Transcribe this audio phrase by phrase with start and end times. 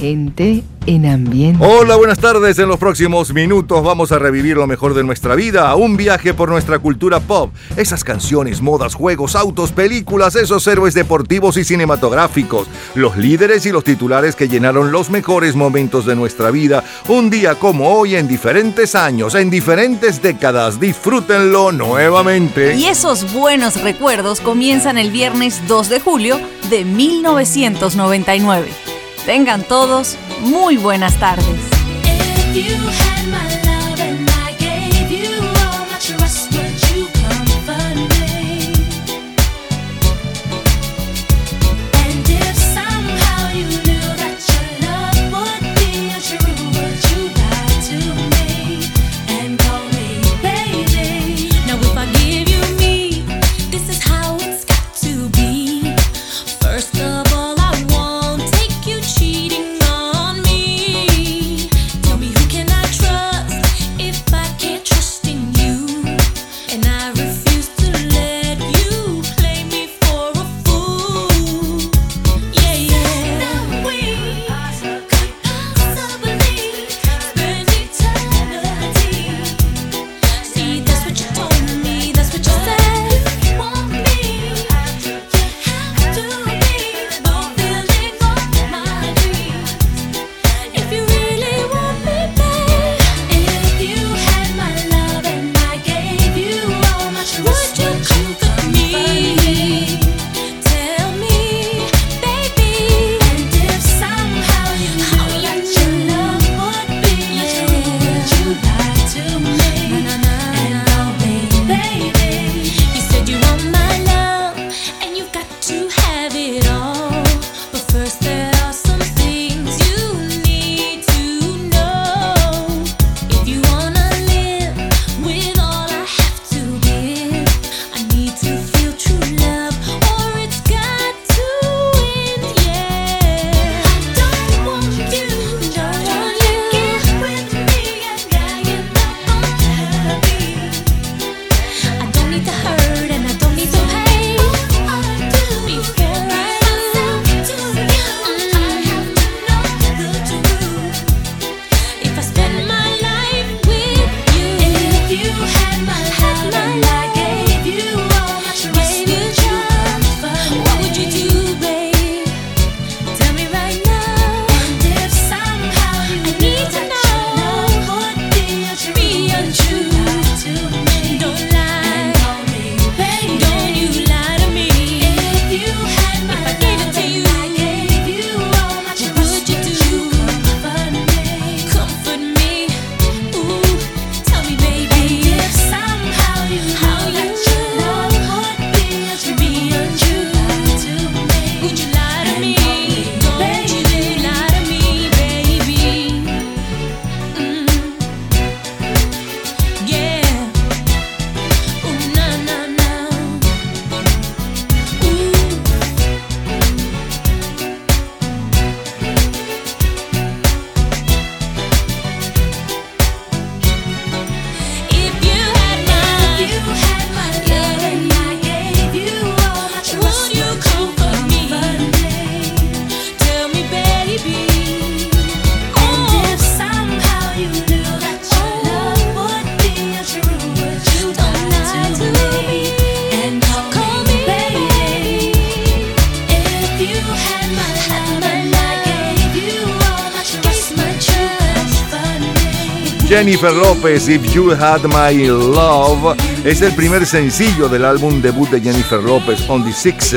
[0.00, 1.62] Gente en ambiente.
[1.62, 2.58] Hola, buenas tardes.
[2.58, 6.48] En los próximos minutos vamos a revivir lo mejor de nuestra vida, un viaje por
[6.48, 7.52] nuestra cultura pop.
[7.76, 13.84] Esas canciones, modas, juegos, autos, películas, esos héroes deportivos y cinematográficos, los líderes y los
[13.84, 18.94] titulares que llenaron los mejores momentos de nuestra vida, un día como hoy en diferentes
[18.94, 20.80] años, en diferentes décadas.
[20.80, 22.74] Disfrútenlo nuevamente.
[22.74, 26.40] Y esos buenos recuerdos comienzan el viernes 2 de julio
[26.70, 28.89] de 1999.
[29.26, 31.60] Tengan todos muy buenas tardes.
[243.80, 246.14] López, If You Had My Love,
[246.44, 250.16] es el primer sencillo del álbum debut de Jennifer López, On the Six.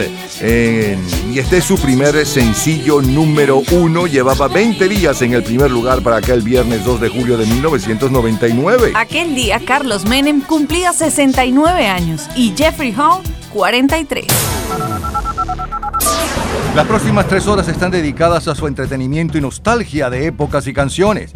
[1.31, 4.05] y este es su primer sencillo número uno.
[4.05, 8.91] Llevaba 20 días en el primer lugar para aquel viernes 2 de julio de 1999.
[8.95, 13.21] Aquel día, Carlos Menem cumplía 69 años y Jeffrey Hall
[13.53, 14.25] 43.
[16.75, 21.35] Las próximas tres horas están dedicadas a su entretenimiento y nostalgia de épocas y canciones.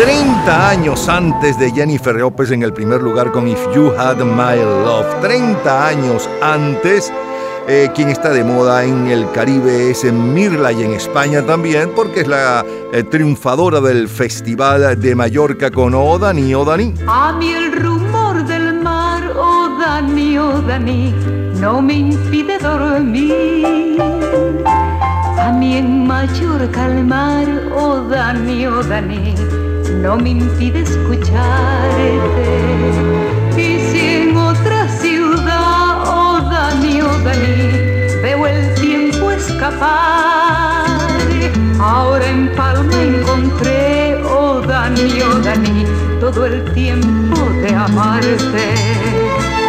[0.00, 4.56] 30 años antes de Jennifer López en el primer lugar con If You Had My
[4.56, 5.20] Love.
[5.20, 7.12] 30 años antes
[7.68, 11.90] eh, quien está de moda en el Caribe es en Mirla y en España también,
[11.94, 12.64] porque es la
[12.94, 16.94] eh, triunfadora del Festival de Mallorca con Odani, Odani.
[17.06, 21.14] A mí el rumor del mar, Odani, Odani,
[21.60, 24.00] no me impide dormir.
[25.38, 27.46] A mí en Mallorca el mar,
[27.76, 29.34] Odani, Odani,
[30.02, 32.18] no me impide escucharte.
[33.56, 40.00] Y si en otra ciudad, Odani, Odani, veo el tiempo escapar.
[41.80, 45.84] Ahora en Palma encontré, oh Dani, oh Dani,
[46.20, 49.59] todo el tiempo de amarte.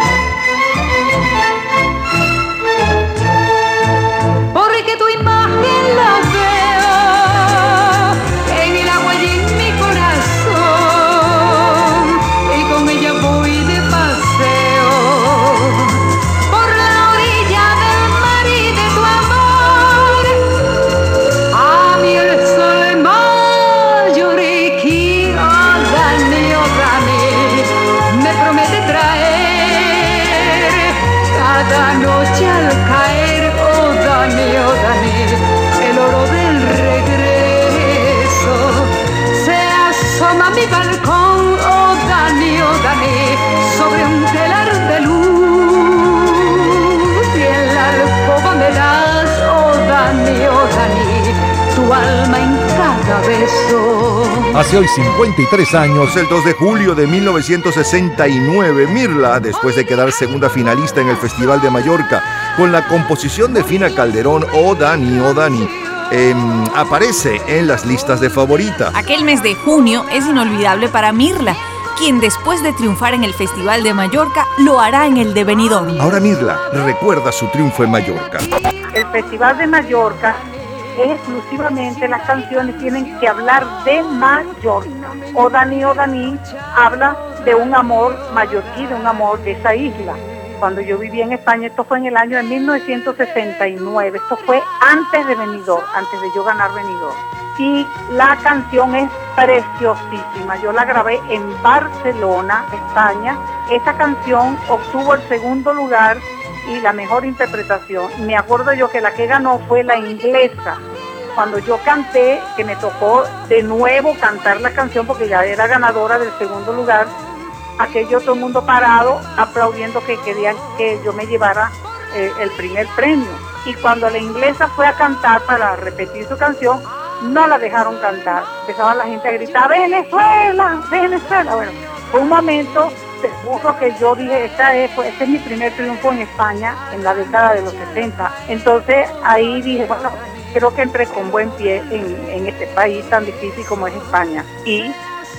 [54.62, 60.48] Hace hoy 53 años, el 2 de julio de 1969, Mirla, después de quedar segunda
[60.48, 62.22] finalista en el Festival de Mallorca,
[62.56, 65.68] con la composición de Fina Calderón, O Dani, O Dani,
[66.12, 68.92] em, aparece en las listas de favorita.
[68.94, 71.56] Aquel mes de junio es inolvidable para Mirla,
[71.98, 76.00] quien después de triunfar en el Festival de Mallorca lo hará en el de Benidorm.
[76.00, 78.38] Ahora Mirla recuerda su triunfo en Mallorca.
[78.94, 80.36] el Festival de Mallorca
[80.98, 84.90] exclusivamente las canciones tienen que hablar de Mallorca.
[85.34, 86.38] O Dani o Dani
[86.76, 90.14] habla de un amor mallorquí, de un amor de esa isla.
[90.58, 95.26] Cuando yo vivía en España, esto fue en el año de 1969, esto fue antes
[95.26, 97.16] de Benidorm, antes de yo ganar Benidorm.
[97.58, 103.36] Y la canción es preciosísima, yo la grabé en Barcelona, España.
[103.70, 106.18] Esa canción obtuvo el segundo lugar
[106.68, 108.26] y la mejor interpretación.
[108.26, 110.78] Me acuerdo yo que la que ganó fue la inglesa.
[111.34, 116.18] Cuando yo canté, que me tocó de nuevo cantar la canción porque ya era ganadora
[116.18, 117.06] del segundo lugar,
[117.78, 121.70] aquello todo el mundo parado aplaudiendo que querían que yo me llevara
[122.14, 123.30] eh, el primer premio.
[123.64, 126.82] Y cuando la inglesa fue a cantar para repetir su canción,
[127.22, 128.44] no la dejaron cantar.
[128.62, 131.54] Empezaba la gente a gritar, Venezuela, Venezuela.
[131.54, 131.72] Bueno,
[132.10, 132.90] fue un momento
[133.22, 137.04] seguro que yo dije, esta es, pues, este es mi primer triunfo en España en
[137.04, 138.34] la década de los 60.
[138.48, 140.10] Entonces ahí dije, bueno,
[140.52, 144.44] creo que entré con buen pie en, este país tan difícil como es España.
[144.64, 144.92] Y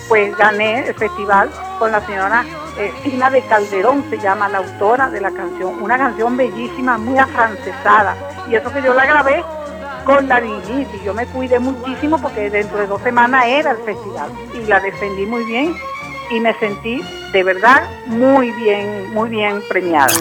[0.07, 2.45] pues gané el festival con la señora
[2.77, 5.81] eh, Tina de Calderón, se llama la autora de la canción.
[5.81, 8.15] Una canción bellísima, muy afrancesada.
[8.49, 9.43] Y eso que yo la grabé
[10.05, 14.31] con la y Yo me cuidé muchísimo porque dentro de dos semanas era el festival.
[14.53, 15.75] Y la defendí muy bien
[16.33, 20.13] y me sentí de verdad muy bien, muy bien premiada.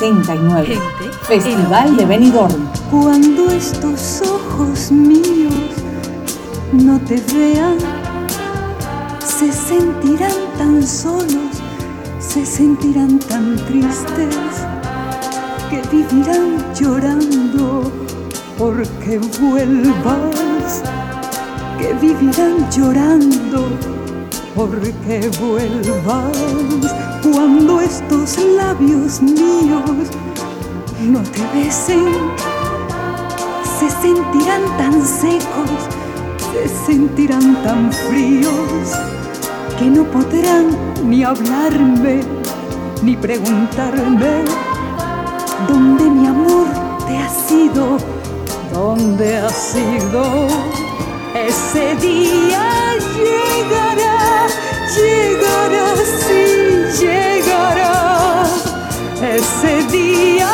[0.00, 0.78] 1969.
[1.22, 2.68] Festival de Benidorm.
[2.90, 5.52] Cuando estos ojos míos
[6.72, 7.78] no te vean,
[9.24, 11.62] se sentirán tan solos,
[12.20, 14.36] se sentirán tan tristes,
[15.68, 17.90] que vivirán llorando
[18.56, 20.82] porque vuelvas,
[21.78, 23.97] que vivirán llorando
[24.58, 26.36] porque vuelvas
[27.22, 30.08] cuando estos labios míos
[31.00, 32.12] no te besen,
[33.78, 35.70] se sentirán tan secos,
[36.52, 38.98] se sentirán tan fríos
[39.78, 42.22] que no podrán ni hablarme
[43.04, 44.42] ni preguntarme
[45.68, 46.66] dónde mi amor
[47.06, 47.96] te ha sido,
[48.72, 50.48] dónde ha sido.
[51.46, 54.17] Ese día llegará,
[54.96, 58.44] llegará, sí llegará.
[59.22, 60.50] Ese día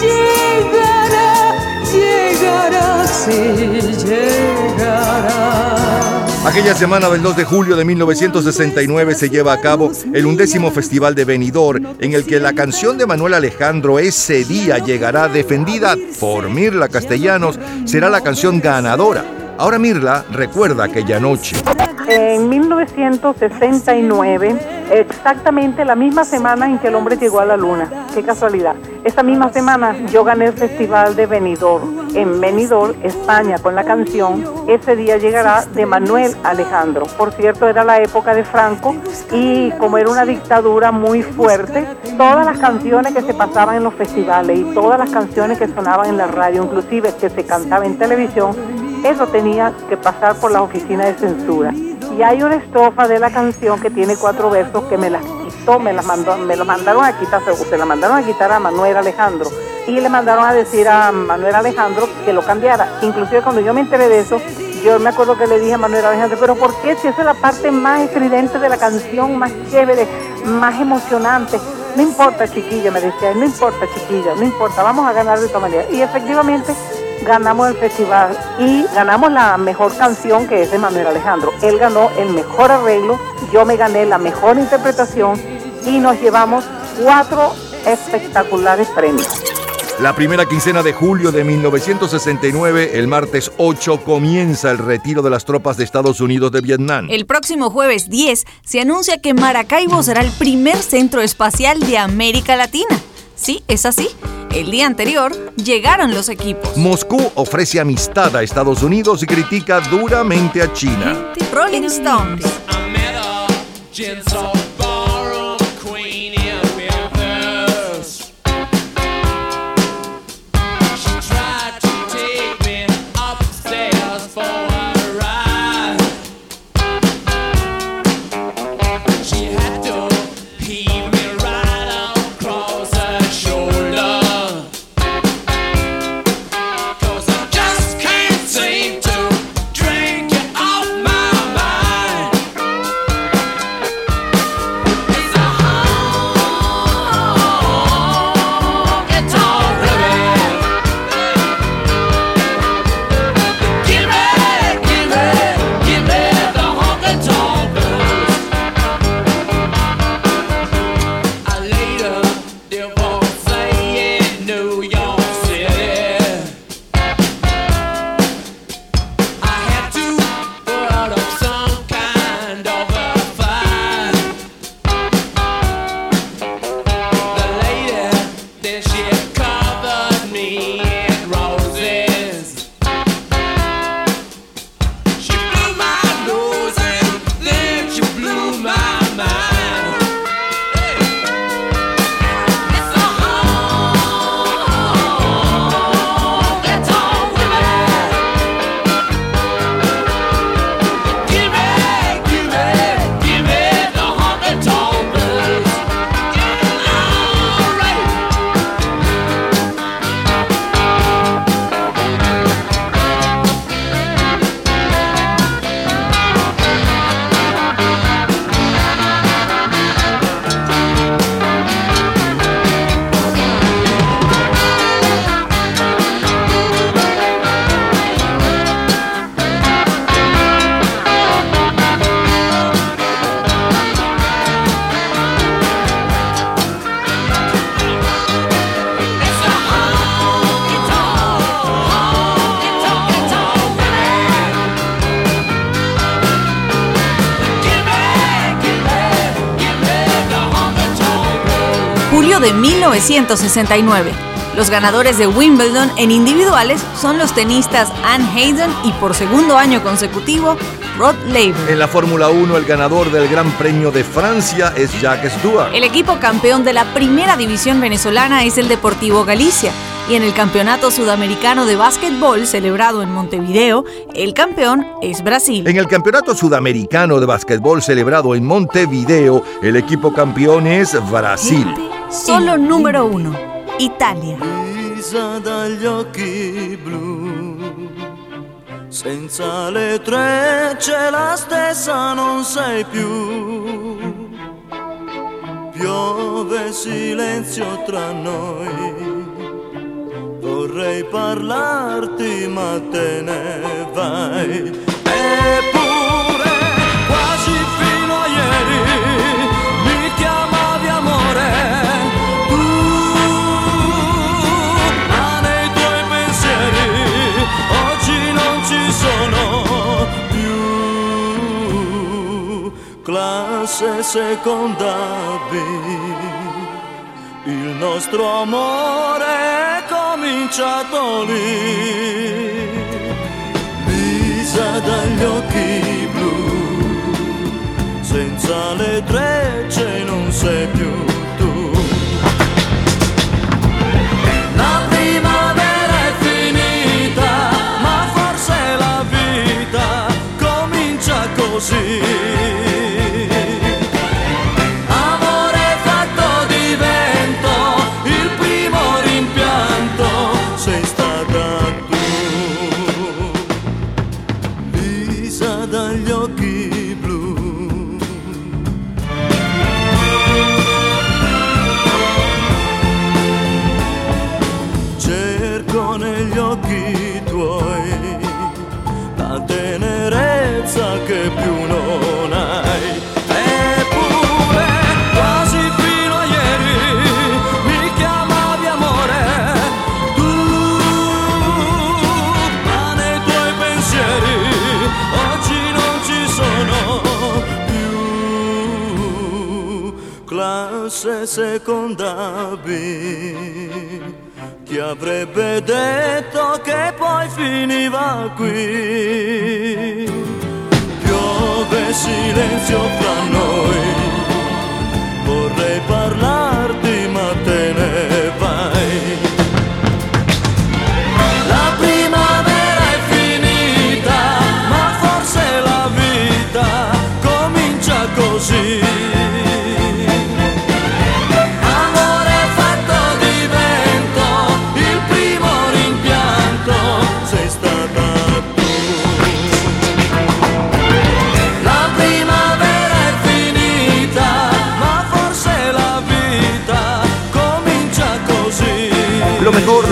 [0.00, 1.54] llegará,
[1.92, 3.34] llegará, sí
[4.06, 5.28] llegará.
[6.44, 11.14] Aquella semana del 2 de julio de 1969 se lleva a cabo el undécimo Festival
[11.14, 16.48] de Benidorm, en el que la canción de Manuel Alejandro Ese día llegará defendida por
[16.48, 19.47] Mirla Castellanos, será la canción ganadora.
[19.58, 21.56] Ahora Mirla recuerda aquella noche.
[22.06, 24.56] En 1969,
[24.92, 28.06] exactamente la misma semana en que el hombre llegó a la luna.
[28.14, 28.76] Qué casualidad.
[29.02, 34.44] Esa misma semana yo gané el Festival de Benidorm en Benidorm, España, con la canción
[34.66, 37.06] Ese día llegará de Manuel Alejandro.
[37.16, 38.94] Por cierto, era la época de Franco
[39.32, 43.94] y como era una dictadura muy fuerte, todas las canciones que se pasaban en los
[43.94, 47.98] festivales y todas las canciones que sonaban en la radio, inclusive que se cantaba en
[47.98, 48.56] televisión,
[49.04, 51.72] eso tenía que pasar por la oficina de censura.
[51.72, 55.78] Y hay una estrofa de la canción que tiene cuatro versos que me las quitó,
[55.78, 58.96] me las mandó, me lo mandaron a quitar, se la mandaron a quitar a Manuel
[58.96, 59.48] Alejandro
[59.86, 62.98] y le mandaron a decir a Manuel Alejandro que lo cambiara.
[63.02, 64.40] Inclusive cuando yo me enteré de eso,
[64.84, 67.24] yo me acuerdo que le dije a Manuel Alejandro, pero ¿por qué si esa es
[67.24, 70.06] la parte más estridente de la canción, más chévere,
[70.44, 71.58] más emocionante?
[71.96, 75.58] No importa, chiquilla, me decía, no importa, chiquilla, no importa, vamos a ganar de esta
[75.58, 75.84] manera.
[75.90, 76.72] Y efectivamente
[77.24, 81.52] ganamos el festival y ganamos la mejor canción que es de Manuel Alejandro.
[81.62, 83.18] Él ganó el mejor arreglo,
[83.52, 85.40] yo me gané la mejor interpretación
[85.86, 86.64] y nos llevamos
[87.02, 87.54] cuatro
[87.86, 89.42] espectaculares premios.
[90.00, 95.44] La primera quincena de julio de 1969, el martes 8, comienza el retiro de las
[95.44, 97.08] tropas de Estados Unidos de Vietnam.
[97.10, 102.54] El próximo jueves 10 se anuncia que Maracaibo será el primer centro espacial de América
[102.54, 102.96] Latina.
[103.38, 104.08] Sí, es así.
[104.52, 106.76] El día anterior llegaron los equipos.
[106.76, 111.32] Moscú ofrece amistad a Estados Unidos y critica duramente a China.
[111.52, 112.44] Rolling Stones.
[252.38, 254.12] Julio de 1969.
[254.56, 259.82] Los ganadores de Wimbledon en individuales son los tenistas Anne Hayden y por segundo año
[259.82, 260.56] consecutivo
[260.98, 261.70] Rod Laver.
[261.70, 265.72] En la Fórmula 1, el ganador del Gran Premio de Francia es Jack Stewart.
[265.72, 269.72] El equipo campeón de la primera división venezolana es el Deportivo Galicia.
[270.10, 275.66] Y en el Campeonato Sudamericano de Básquetbol celebrado en Montevideo, el campeón es Brasil.
[275.68, 281.66] En el Campeonato Sudamericano de Básquetbol celebrado en Montevideo, el equipo campeón es Brasil.
[282.08, 283.36] Solo número uno,
[283.78, 284.38] Italia.
[284.72, 287.90] Lisa dagli occhi blu,
[288.88, 293.96] senza le tre c'è la stessa, non sei più.
[295.72, 299.26] Piove silenzio tra noi,
[300.40, 304.86] vorrei parlarti ma te ne vai.
[305.04, 305.87] Eppure
[323.78, 325.52] Classe seconda B,
[327.44, 332.68] il nostro amore è cominciato lì.
[333.86, 336.32] Lisa dagli occhi blu,
[338.00, 341.04] senza le trecce non sei più
[341.36, 341.70] tu.
[344.56, 352.67] La primavera è finita, ma forse la vita comincia così.
[401.58, 402.68] Classe seconda B.
[404.64, 410.10] Chi avrebbe detto che poi finiva qui?
[411.02, 413.76] Piove silenzio fra noi,
[415.24, 416.57] vorrei parlarti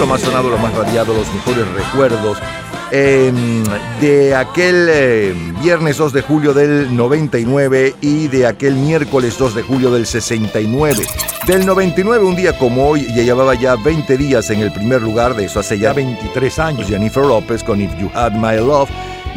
[0.06, 2.38] Lo más sonado, lo más radiado, los mejores recuerdos
[2.92, 3.32] eh,
[4.00, 9.62] de aquel eh, viernes 2 de julio del 99 y de aquel miércoles 2 de
[9.64, 11.04] julio del 69.
[11.48, 15.34] Del 99, un día como hoy, ya llevaba ya 20 días en el primer lugar,
[15.34, 18.88] de eso hace ya 23 años, Jennifer López con If You Had My Love.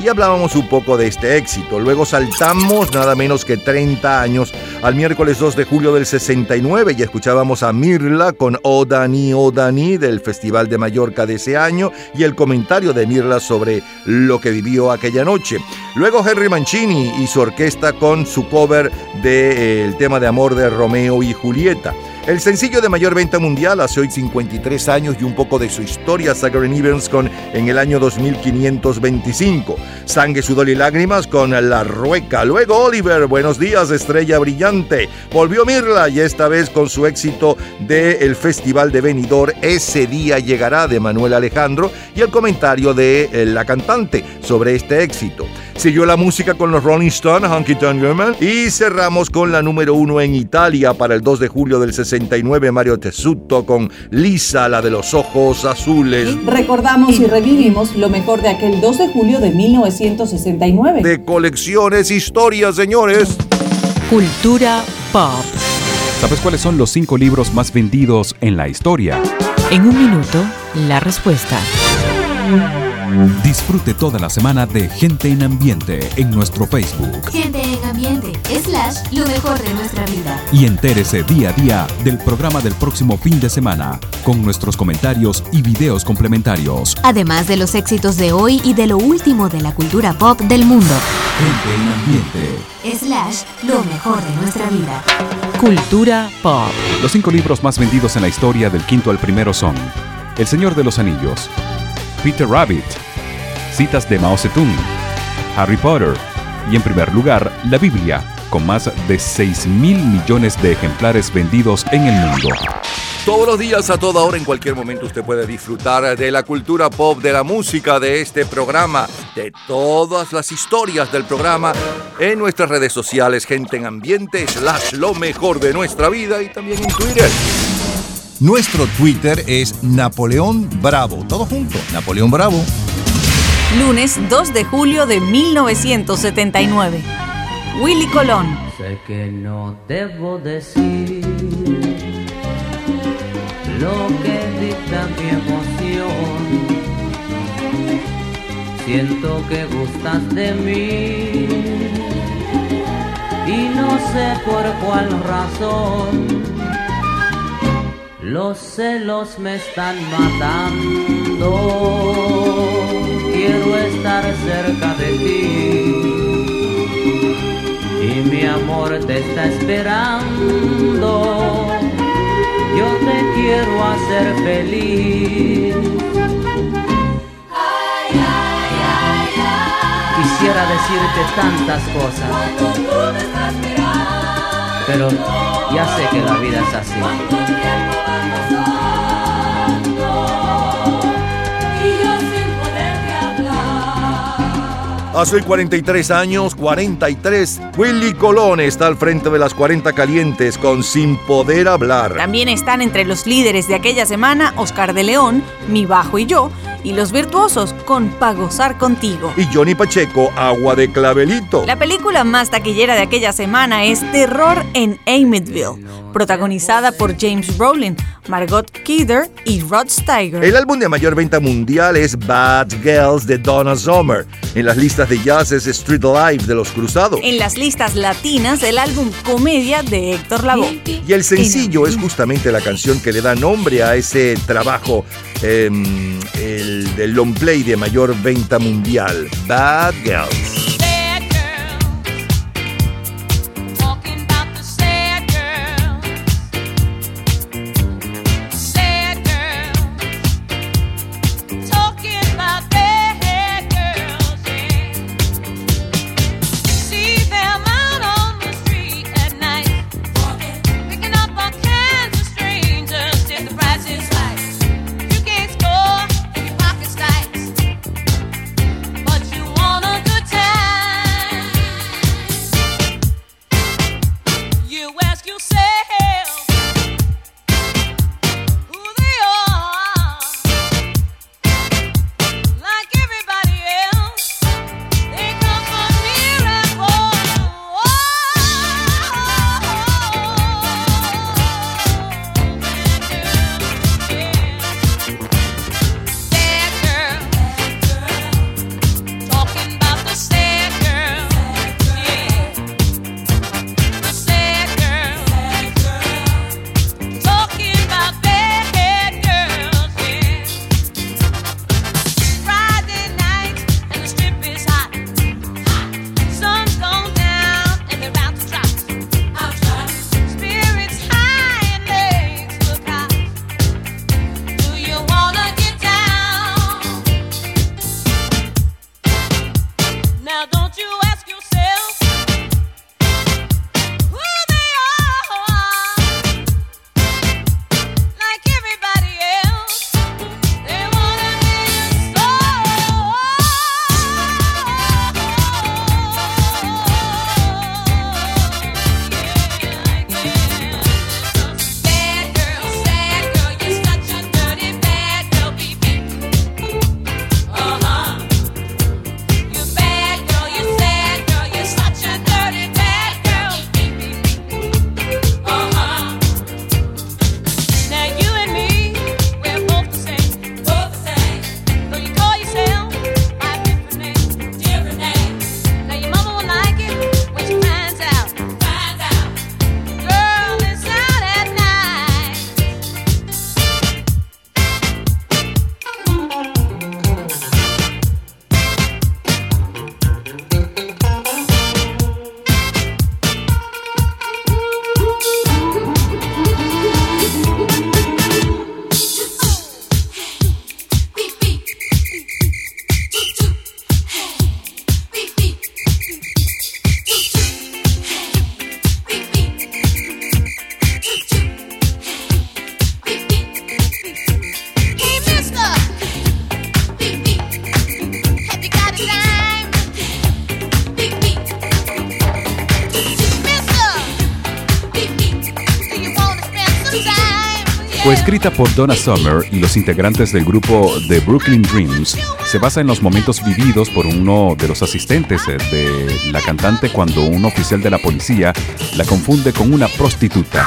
[0.01, 1.77] Y hablábamos un poco de este éxito.
[1.77, 7.01] Luego saltamos nada menos que 30 años al miércoles 2 de julio del 69 y
[7.01, 11.91] escuchábamos a Mirla con O Dani, O Dani del Festival de Mallorca de ese año
[12.15, 15.57] y el comentario de Mirla sobre lo que vivió aquella noche.
[15.95, 18.89] Luego Henry Mancini y su orquesta con su cover
[19.21, 21.93] del tema de amor de Romeo y Julieta.
[22.29, 25.81] El sencillo de mayor venta mundial hace hoy 53 años y un poco de su
[25.81, 29.75] historia, Zachary Evans con En el año 2525.
[30.05, 32.45] Sangre, sudor y lágrimas con La Rueca.
[32.45, 35.09] Luego Oliver, Buenos días, estrella brillante.
[35.33, 40.87] Volvió Mirla y esta vez con su éxito del Festival de Benidorm, Ese día llegará
[40.87, 45.47] de Manuel Alejandro y el comentario de eh, la cantante sobre este éxito.
[45.79, 49.93] Siguió la música con los Rolling Stones, Honky Tonk Woman, y cerramos con la número
[49.93, 54.81] uno en Italia para el 2 de julio del 69, Mario Tessuto con Lisa, la
[54.81, 56.35] de los ojos azules.
[56.45, 61.01] Recordamos y revivimos lo mejor de aquel 2 de julio de 1969.
[61.01, 63.37] De colecciones, historias, señores.
[64.09, 65.45] Cultura pop.
[66.19, 69.21] ¿Sabes cuáles son los cinco libros más vendidos en la historia?
[69.71, 70.43] En un minuto,
[70.87, 71.57] la respuesta.
[73.43, 79.11] Disfrute toda la semana de Gente en Ambiente en nuestro Facebook Gente en ambiente, slash,
[79.11, 80.41] lo mejor de nuestra vida.
[80.51, 85.43] y entérese día a día del programa del próximo fin de semana con nuestros comentarios
[85.51, 86.95] y videos complementarios.
[87.03, 90.65] Además de los éxitos de hoy y de lo último de la cultura pop del
[90.65, 90.93] mundo.
[91.39, 93.05] Gente en Ambiente.
[93.05, 95.03] Slash, lo mejor de nuestra vida.
[95.59, 96.69] Cultura pop.
[97.01, 99.75] Los cinco libros más vendidos en la historia del quinto al primero son
[100.37, 101.49] El Señor de los Anillos,
[102.23, 102.83] Peter Rabbit,
[103.71, 104.75] Citas de Mao Zedong,
[105.55, 106.13] Harry Potter
[106.69, 111.85] y en primer lugar la Biblia, con más de 6 mil millones de ejemplares vendidos
[111.91, 112.49] en el mundo.
[113.25, 116.89] Todos los días, a toda hora, en cualquier momento, usted puede disfrutar de la cultura
[116.89, 121.73] pop, de la música, de este programa, de todas las historias del programa
[122.19, 126.83] en nuestras redes sociales, gente en ambiente, slash lo mejor de nuestra vida y también
[126.83, 127.29] en Twitter.
[128.39, 131.25] Nuestro Twitter es Napoleón Bravo.
[131.27, 132.63] Todo junto, Napoleón Bravo.
[133.77, 137.01] Lunes 2 de julio de 1979.
[137.81, 138.57] Willy Colón.
[138.77, 141.25] Sé que no debo decir
[143.77, 146.07] lo que dicta mi emoción.
[148.85, 151.45] Siento que gustas de mí
[153.45, 156.58] y no sé por cuál razón.
[158.29, 161.49] Los celos me están matando.
[163.33, 165.41] Quiero estar cerca de ti
[168.03, 171.11] y mi amor te está esperando.
[172.77, 175.75] Yo te quiero hacer feliz.
[180.17, 182.31] Quisiera decirte tantas cosas,
[184.85, 185.09] pero
[185.73, 187.88] ya sé que la vida es así.
[195.19, 201.17] Hace 43 años, 43, Willy Colón está al frente de las 40 calientes con Sin
[201.17, 202.15] Poder Hablar.
[202.15, 206.51] También están entre los líderes de aquella semana Oscar de León, Mi Bajo y yo,
[206.85, 209.33] y los virtuosos con Pa' gozar contigo.
[209.35, 211.65] Y Johnny Pacheco, Agua de Clavelito.
[211.65, 217.97] La película más taquillera de aquella semana es Terror en Amityville, protagonizada por James Brolin,
[218.29, 220.43] Margot Kidder y Rod Steiger.
[220.43, 224.25] El álbum de mayor venta mundial es Bad Girls de Donna Summer.
[224.55, 227.19] En las listas de jazz es Street Life de Los Cruzados.
[227.23, 230.79] En las listas latinas, el álbum Comedia de Héctor Lavoe.
[230.85, 235.05] Y el sencillo es justamente la canción que le da nombre a ese trabajo,
[235.41, 240.68] em, el del long play de mayor venta mundial, Bad Girls.
[428.39, 432.17] Escrita por Donna Summer y los integrantes del grupo The Brooklyn Dreams.
[432.45, 436.89] Se basa en los momentos vividos por uno de los asistentes eh, de la cantante
[436.89, 438.53] cuando un oficial de la policía
[438.95, 440.65] la confunde con una prostituta.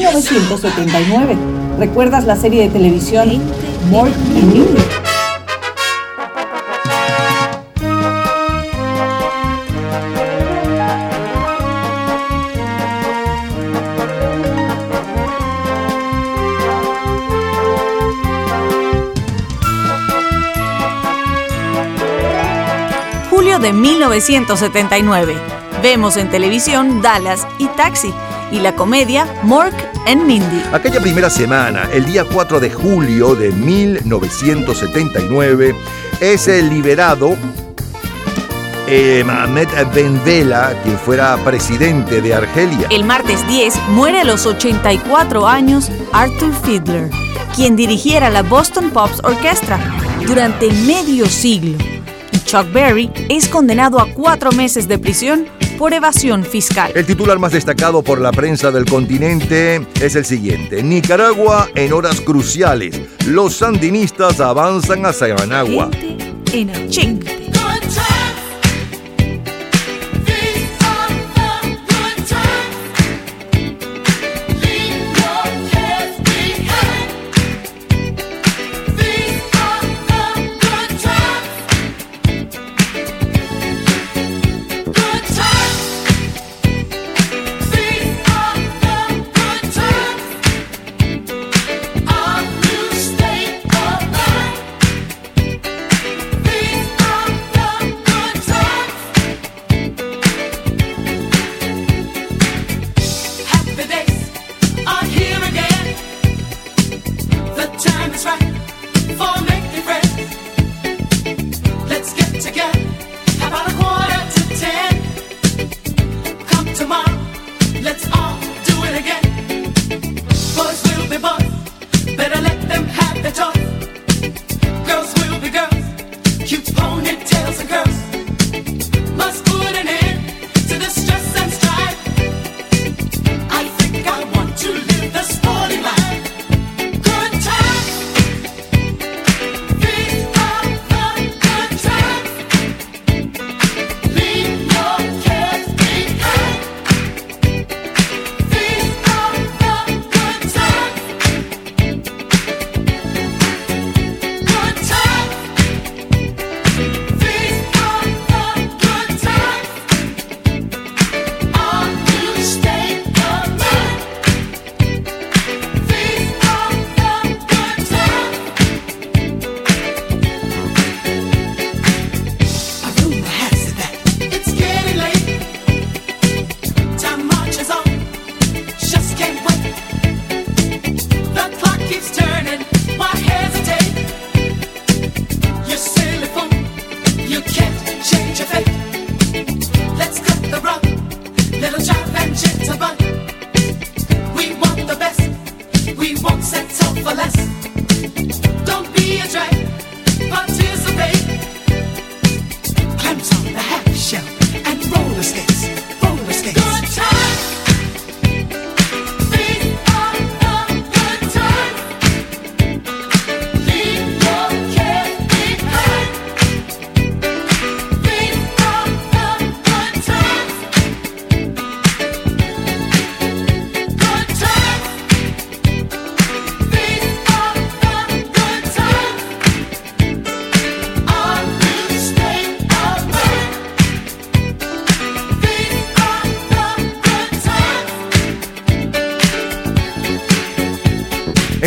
[0.00, 1.36] 1979.
[1.78, 3.42] ¿Recuerdas la serie de televisión
[3.90, 4.80] Mork y Mindy?
[23.28, 25.34] Julio de 1979.
[25.82, 28.12] Vemos en televisión Dallas y Taxi
[28.50, 30.62] y la comedia Mork Mindy.
[30.72, 35.74] Aquella primera semana, el día 4 de julio de 1979,
[36.20, 37.34] es el liberado
[38.88, 42.88] eh, Mohamed Ben Bella, quien fuera presidente de Argelia.
[42.90, 47.08] El martes 10 muere a los 84 años Arthur Fiedler,
[47.54, 49.78] quien dirigiera la Boston Pops Orchestra
[50.26, 51.78] durante medio siglo.
[52.32, 55.46] Y Chuck Berry es condenado a cuatro meses de prisión
[55.80, 56.92] por evasión fiscal.
[56.94, 60.82] El titular más destacado por la prensa del continente es el siguiente.
[60.82, 63.00] Nicaragua en horas cruciales.
[63.26, 65.88] Los sandinistas avanzan hacia Managua.
[66.52, 67.29] En el chic.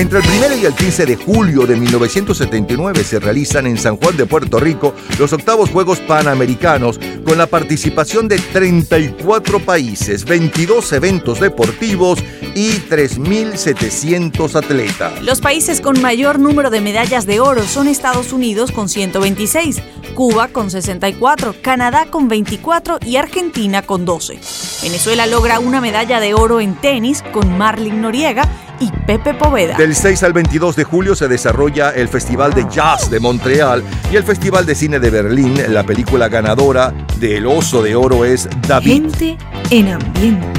[0.04, 4.18] Entre el 1 y el 15 de julio de 1979 se realizan en San Juan
[4.18, 11.39] de Puerto Rico los octavos Juegos Panamericanos con la participación de 34 países, 22 eventos
[11.39, 12.20] deportivos
[12.54, 15.22] y 3.700 atletas.
[15.24, 19.82] Los países con mayor número de medallas de oro son Estados Unidos con 126,
[20.16, 24.38] Cuba con 64, Canadá con 24 y Argentina con 12.
[24.84, 28.43] Venezuela logra una medalla de oro en tenis con Marlin Noriega
[28.84, 29.77] y Pepe Poveda.
[29.77, 34.15] Del 6 al 22 de julio se desarrolla el Festival de Jazz de Montreal y
[34.15, 35.55] el Festival de Cine de Berlín.
[35.69, 39.03] La película ganadora del Oso de Oro es David.
[39.03, 39.38] Gente
[39.69, 40.53] en ambiente.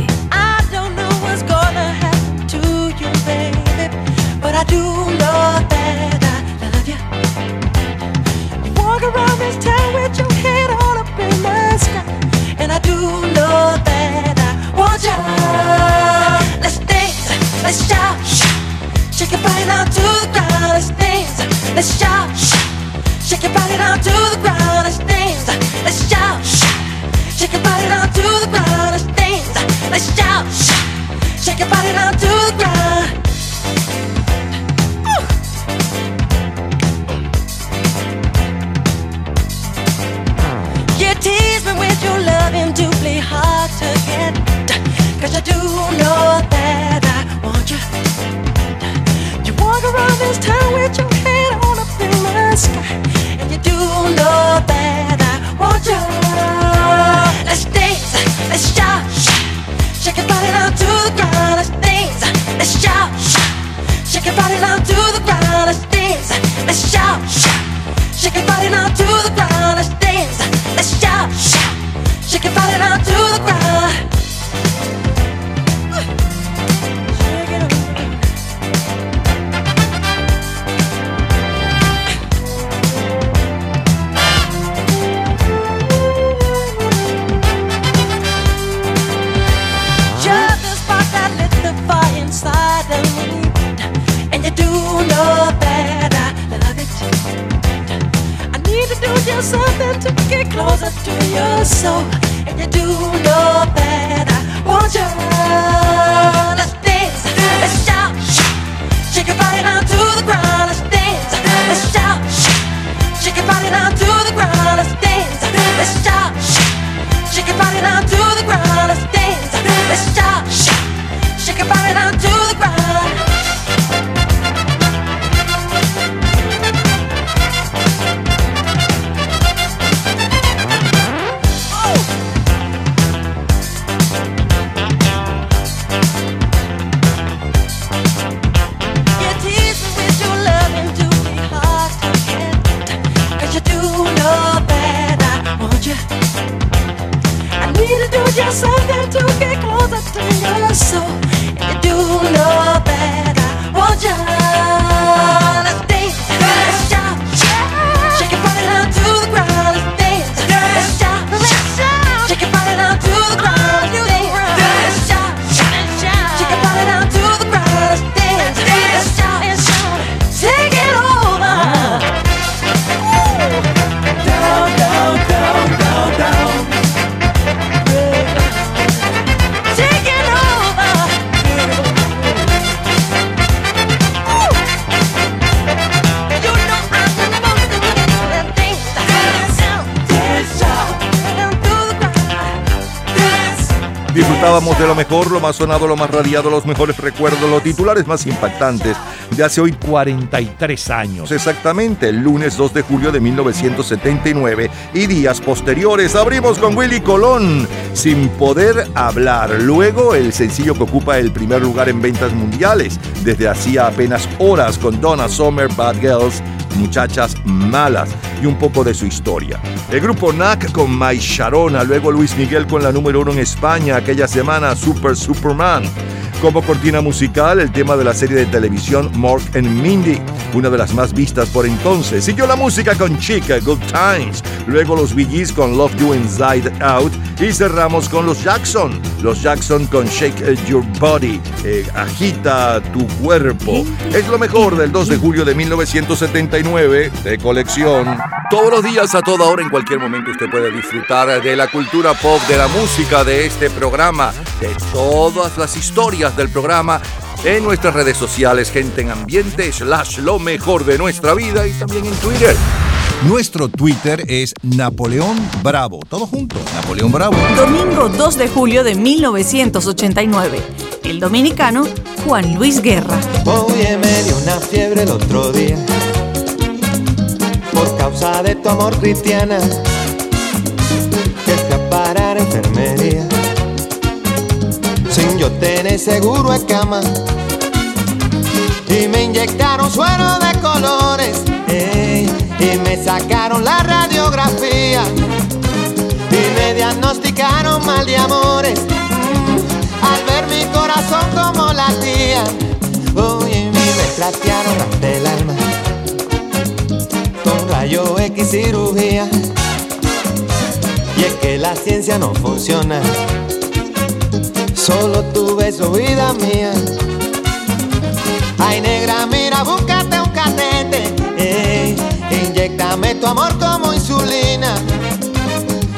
[194.65, 198.27] De lo mejor, lo más sonado, lo más radiado, los mejores recuerdos, los titulares más
[198.27, 198.97] impactantes
[199.37, 201.31] de hace hoy 43 años.
[201.33, 207.69] Exactamente, el lunes 2 de julio de 1979 y días posteriores abrimos con Willy Colón,
[207.93, 209.51] sin poder hablar.
[209.61, 214.79] Luego el sencillo que ocupa el primer lugar en ventas mundiales desde hacía apenas horas
[214.79, 216.43] con Donna Summer, Bad Girls,
[216.77, 218.11] Muchachas Malas
[218.43, 219.61] y un poco de su historia.
[219.91, 223.97] El grupo NAC con My Sharona, luego Luis Miguel con la número uno en España
[223.97, 225.85] aquella semana, Super Superman.
[226.41, 230.21] Como cortina musical, el tema de la serie de televisión Mork and Mindy,
[230.53, 232.23] una de las más vistas por entonces.
[232.23, 237.13] Siguió la música con Chica, Good Times, luego los Bee con Love You Inside Out
[237.41, 239.01] y cerramos con los Jackson.
[239.23, 243.87] Los Jackson con Shake Your Body, eh, agita tu cuerpo.
[244.13, 248.17] Es lo mejor del 2 de julio de 1979 de colección.
[248.51, 252.15] Todos los días, a toda hora, en cualquier momento, usted puede disfrutar de la cultura
[252.15, 257.03] pop, de la música de este programa, de todas las historias del programa
[257.45, 262.07] en nuestras redes sociales, gente en ambiente, slash lo mejor de nuestra vida y también
[262.07, 262.57] en Twitter.
[263.29, 266.01] Nuestro Twitter es Napoleón Bravo.
[266.09, 267.37] Todo junto, Napoleón Bravo.
[267.57, 270.61] Domingo 2 de julio de 1989.
[271.05, 271.85] El dominicano
[272.25, 273.21] Juan Luis Guerra.
[273.45, 275.77] Oye, me dio una fiebre el otro día
[277.85, 279.59] por causa de tu amor cristiana
[281.45, 283.27] que fui a parar enfermería.
[285.11, 287.01] Sin yo tener seguro de cama.
[288.89, 295.03] Y me inyectaron suero de colores ey, y me sacaron la radiografía.
[296.31, 298.81] Y me diagnosticaron mal de amores
[300.03, 302.45] al ver mi corazón como latía
[303.15, 305.64] oye y me platearon hasta el alma
[308.25, 309.29] rayo X cirugía.
[311.17, 313.01] Y es que la ciencia no funciona.
[314.75, 316.73] Solo tu beso vida mía.
[318.59, 321.97] Ay negra, mira, búscate un catete ey,
[322.31, 324.75] Inyectame tu amor como insulina.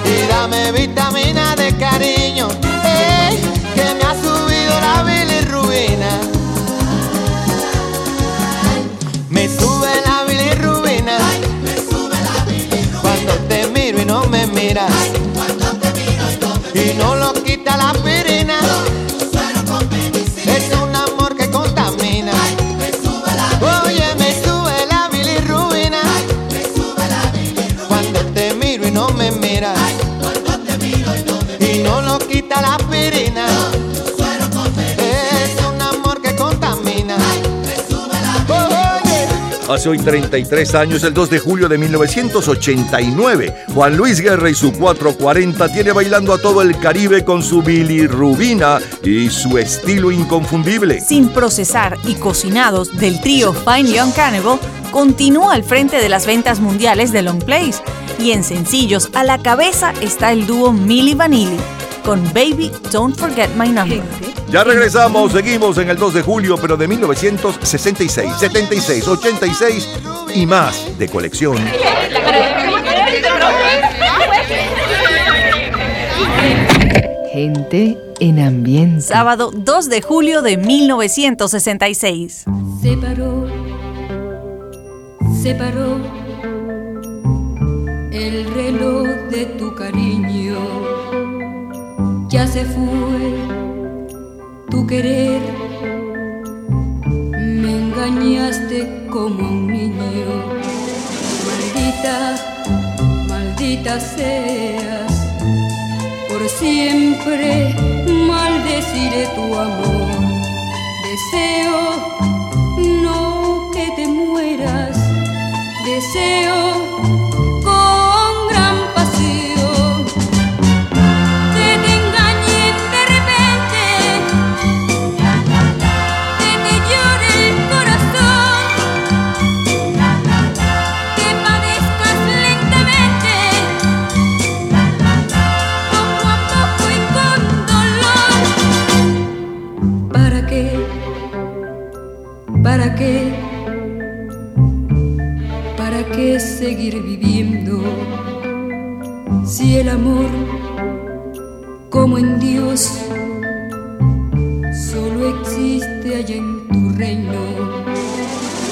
[0.04, 2.48] Y dame vitamina de cariño.
[2.84, 3.38] Ey,
[3.74, 6.35] Que me ha subido la bilirrubina
[16.74, 18.58] Y no lo quita la aspirina
[20.46, 22.32] Es un amor que contamina.
[23.84, 26.00] Oye, me sube la bilirrubina.
[27.86, 29.78] Cuando te miro y no me miras.
[31.60, 33.85] Y no lo quita la aspirina Es
[39.68, 44.72] Hace hoy 33 años, el 2 de julio de 1989, Juan Luis Guerra y su
[44.72, 51.00] 440 tiene bailando a todo el Caribe con su bilirrubina y su estilo inconfundible.
[51.00, 54.60] Sin procesar y cocinados del trío Fine Young Cannibal,
[54.92, 57.82] continúa al frente de las ventas mundiales de Long Plays.
[58.20, 61.58] Y en sencillos, a la cabeza está el dúo Milli Vanilli
[62.04, 64.35] con Baby Don't Forget My Number.
[64.50, 69.88] Ya regresamos, seguimos en el 2 de julio, pero de 1966, 76, 86
[70.34, 71.56] y más de colección.
[77.32, 79.00] Gente en ambiente.
[79.00, 82.44] Sábado 2 de julio de 1966.
[82.80, 83.46] Se paró,
[85.42, 85.98] se paró
[88.12, 90.56] el reloj de tu cariño.
[92.28, 93.55] Ya se fue
[94.76, 95.40] tu querer.
[97.62, 98.78] Me engañaste
[99.10, 100.30] como un niño.
[101.46, 102.18] Maldita,
[103.28, 105.14] maldita seas.
[106.28, 107.74] Por siempre
[108.30, 110.10] maldeciré tu amor.
[111.08, 111.80] Deseo
[113.04, 114.96] no que te mueras.
[115.90, 117.25] Deseo
[149.80, 150.30] el amor,
[151.90, 152.90] como en Dios,
[154.90, 157.40] solo existe allá en tu reino?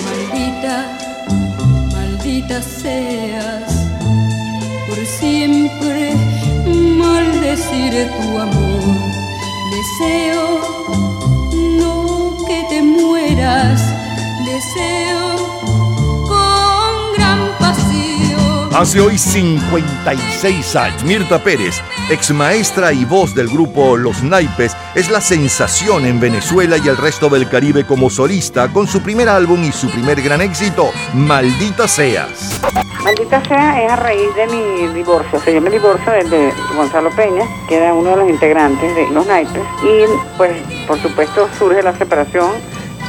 [0.07, 0.99] Maldita,
[1.93, 3.71] maldita seas,
[4.89, 6.15] por siempre
[6.99, 8.83] maldeciré tu amor.
[9.75, 11.04] Deseo
[18.75, 25.09] Hace hoy 56 años, Mirta Pérez, ex maestra y voz del grupo Los Naipes, es
[25.11, 29.63] la sensación en Venezuela y el resto del Caribe como solista con su primer álbum
[29.63, 32.61] y su primer gran éxito, Maldita Seas.
[33.05, 35.39] Maldita sea es a raíz de mi divorcio.
[35.39, 39.25] O sea, yo divorcio de Gonzalo Peña, que era uno de los integrantes de Los
[39.25, 39.63] Naipes.
[39.85, 40.05] Y
[40.37, 40.51] pues,
[40.89, 42.51] por supuesto, surge la separación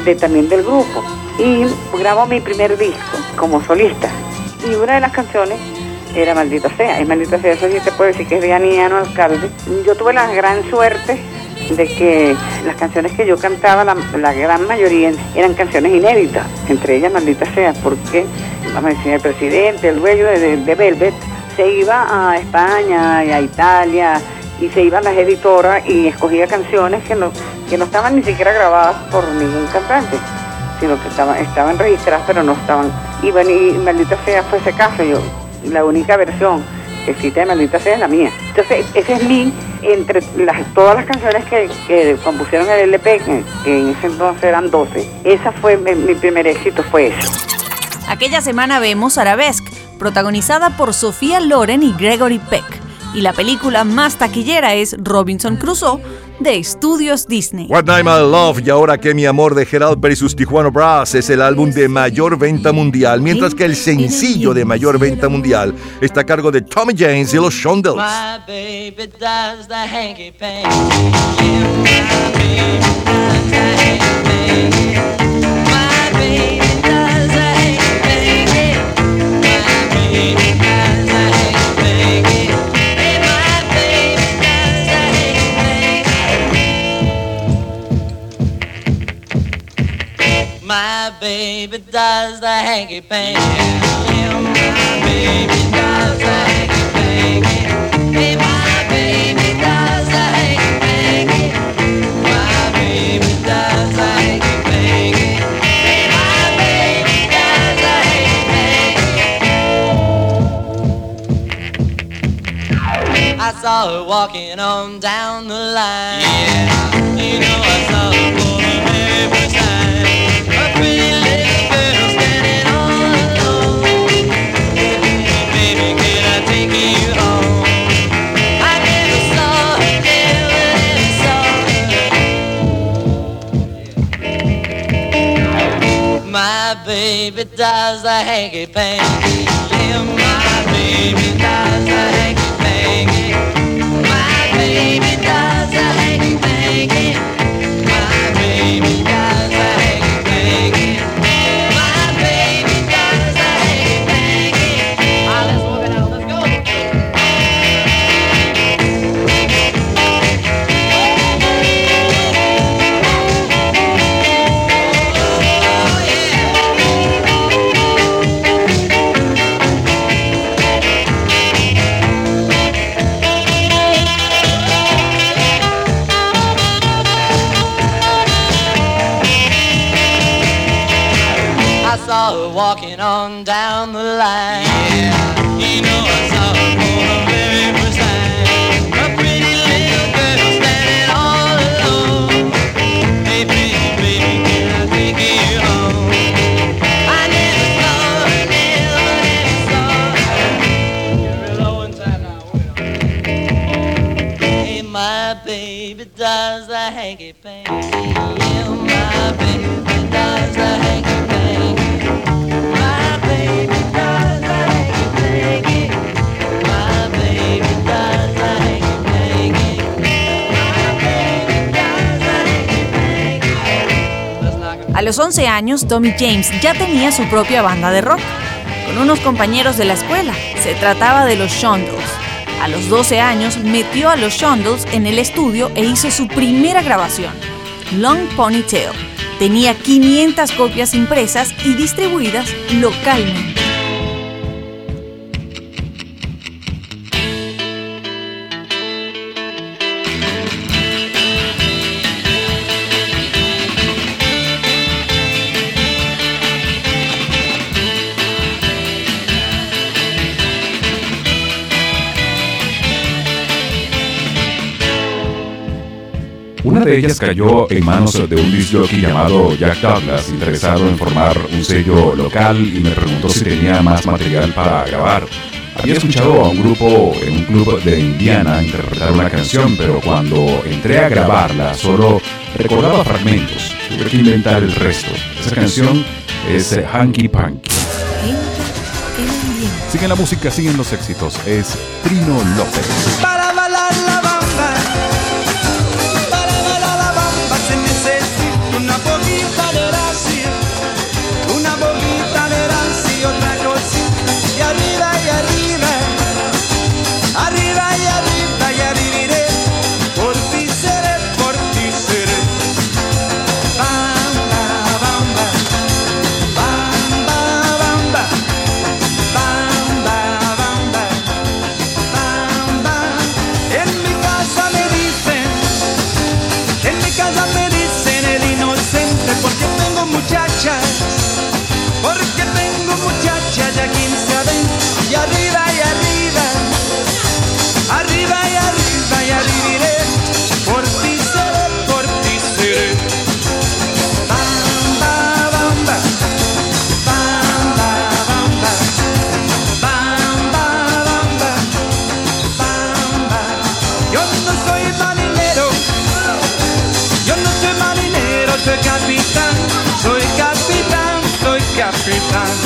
[0.04, 1.04] de, también del grupo.
[1.40, 1.66] Y
[1.98, 4.12] grabo mi primer disco como solista.
[4.70, 5.58] Y una de las canciones
[6.16, 7.00] era Maldita sea.
[7.02, 9.50] Y Maldita sea, eso sí te puedo decir que es de Aniano Alcalde.
[9.86, 11.20] Yo tuve la gran suerte
[11.70, 12.36] de que
[12.66, 17.74] las canciones que yo cantaba, la, gran mayoría eran canciones inéditas, entre ellas Maldita sea,
[17.84, 18.26] porque,
[18.74, 21.14] vamos a decir, el presidente, el dueño de, de- de Velvet,
[21.56, 24.22] se iba a España y a Italia
[24.60, 27.32] y se iban las editoras y escogía canciones que no,
[27.70, 30.18] que no estaban ni siquiera grabadas por ningún cantante,
[30.80, 32.92] sino que estaban, estaban registradas pero no estaban.
[33.22, 35.20] Y bueno, y maldita sea fue ese caso, yo,
[35.72, 36.64] la única versión
[37.06, 38.32] que existe de maldita sea es la mía.
[38.50, 39.54] Entonces, ese es mi,
[39.84, 44.44] entre las, todas las canciones que, que compusieron el LP, que, que en ese entonces
[44.44, 47.28] eran 12, esa fue mi, primer éxito, fue ese.
[48.08, 52.66] Aquella semana vemos Arabesque, protagonizada por Sofía Loren y Gregory Peck.
[53.14, 56.02] Y la película más taquillera es Robinson Crusoe
[56.40, 57.68] de Estudios Disney.
[57.70, 61.30] What Night My Love y ahora que mi amor de Gerald versus Tijuana Brass es
[61.30, 66.22] el álbum de mayor venta mundial, mientras que el sencillo de mayor venta mundial está
[66.22, 67.98] a cargo de Tommy James y los Shondells.
[67.98, 70.34] My baby does the hanky
[91.26, 93.42] baby does the hanky panky.
[94.14, 97.60] Yeah, my baby does the hanky panky.
[98.16, 101.46] Hey, my baby does the hanky panky.
[102.22, 105.30] My baby does the hanky panky.
[105.66, 109.18] Hey, my baby does the hanky panky.
[113.40, 116.22] I saw her walking on down the line.
[116.22, 119.75] Yeah, you know I saw her for the very first time.
[136.36, 139.46] My baby does the hanky panky.
[139.72, 142.25] Yeah, my baby does the hanky
[182.56, 184.85] walking on down the line.
[225.06, 228.20] Los 11 años, Tommy James ya tenía su propia banda de rock,
[228.88, 230.34] con unos compañeros de la escuela.
[230.64, 232.02] Se trataba de los Shondells.
[232.60, 236.82] A los 12 años, metió a los Shondells en el estudio e hizo su primera
[236.82, 237.32] grabación,
[237.96, 238.90] Long Ponytail.
[239.38, 243.65] Tenía 500 copias impresas y distribuidas localmente.
[266.86, 271.36] De ellas cayó en manos de un disc jockey llamado Jack Douglas, interesado en formar
[271.52, 275.26] un sello local y me preguntó si tenía más material para grabar.
[275.78, 280.64] Había escuchado a un grupo en un club de Indiana interpretar una canción, pero cuando
[280.66, 282.22] entré a grabarla solo
[282.56, 283.74] recordaba fragmentos.
[283.90, 285.12] Tuve que inventar el resto.
[285.40, 286.06] Esa canción
[286.48, 287.72] es eh, Hanky Panky.
[289.92, 291.40] Siguen la música, siguen los éxitos.
[291.48, 293.20] Es Trino López.
[293.22, 293.46] Para
[359.00, 359.56] capitán,
[360.02, 362.65] soy capitán, soy capitán.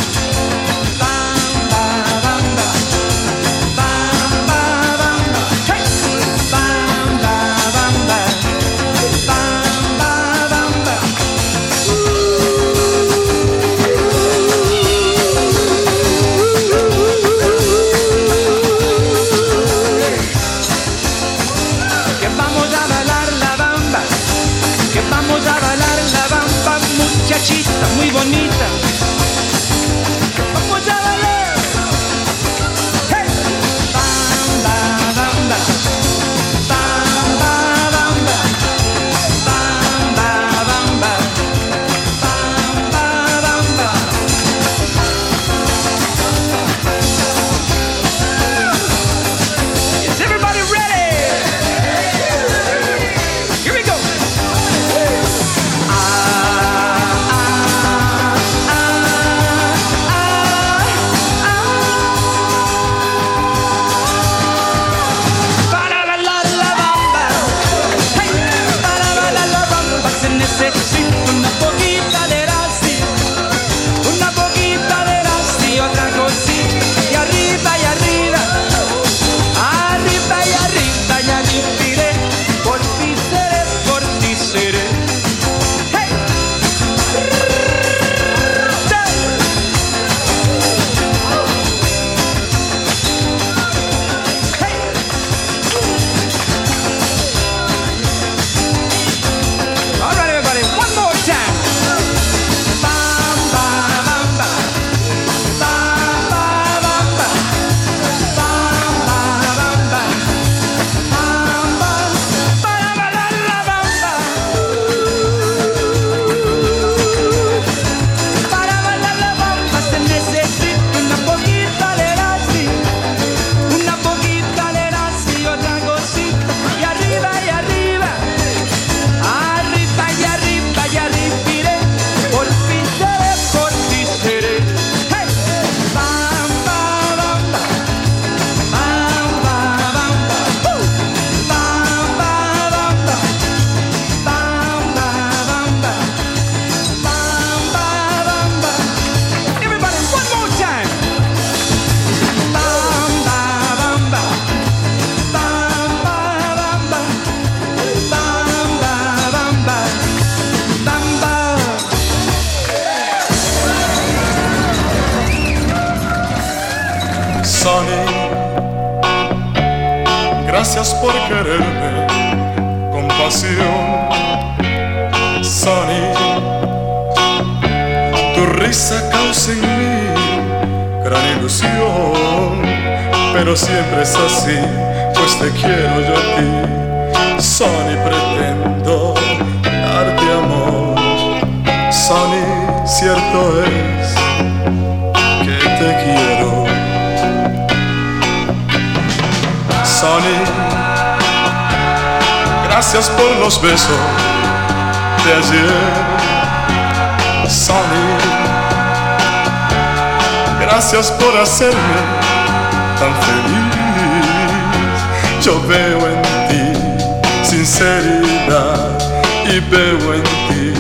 [219.50, 220.74] y veo en ti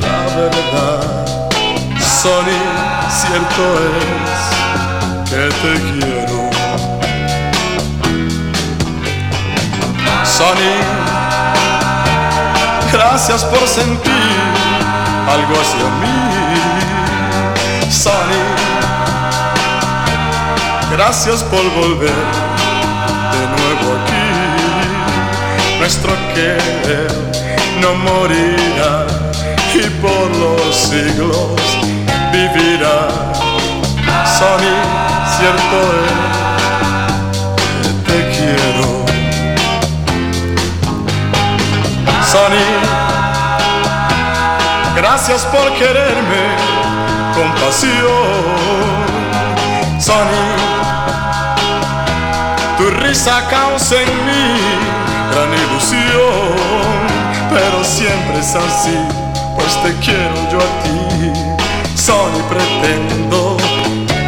[0.00, 1.38] la verdad.
[2.00, 2.60] Sony,
[3.10, 4.40] cierto es
[5.28, 6.40] que te quiero.
[10.24, 10.74] Sony,
[12.92, 14.34] gracias por sentir
[15.30, 16.18] algo hacia mí.
[17.90, 18.44] Sony,
[20.92, 22.24] gracias por volver
[23.32, 24.26] de nuevo aquí.
[25.78, 27.35] Nuestro querer
[27.80, 29.06] no morirá
[29.74, 31.60] y por los siglos
[32.32, 33.08] vivirá.
[34.38, 34.60] Son
[35.36, 36.18] cierto es,
[38.06, 38.88] te quiero.
[42.30, 42.70] Sonny,
[44.96, 46.44] gracias por quererme
[47.34, 48.56] con pasión.
[49.98, 50.46] Sonny,
[52.78, 54.46] tu risa causa en mí
[55.32, 56.95] gran ilusión
[57.50, 58.96] pero siempre es así,
[59.54, 61.32] pues te quiero yo a ti.
[61.94, 63.56] Sonny, pretendo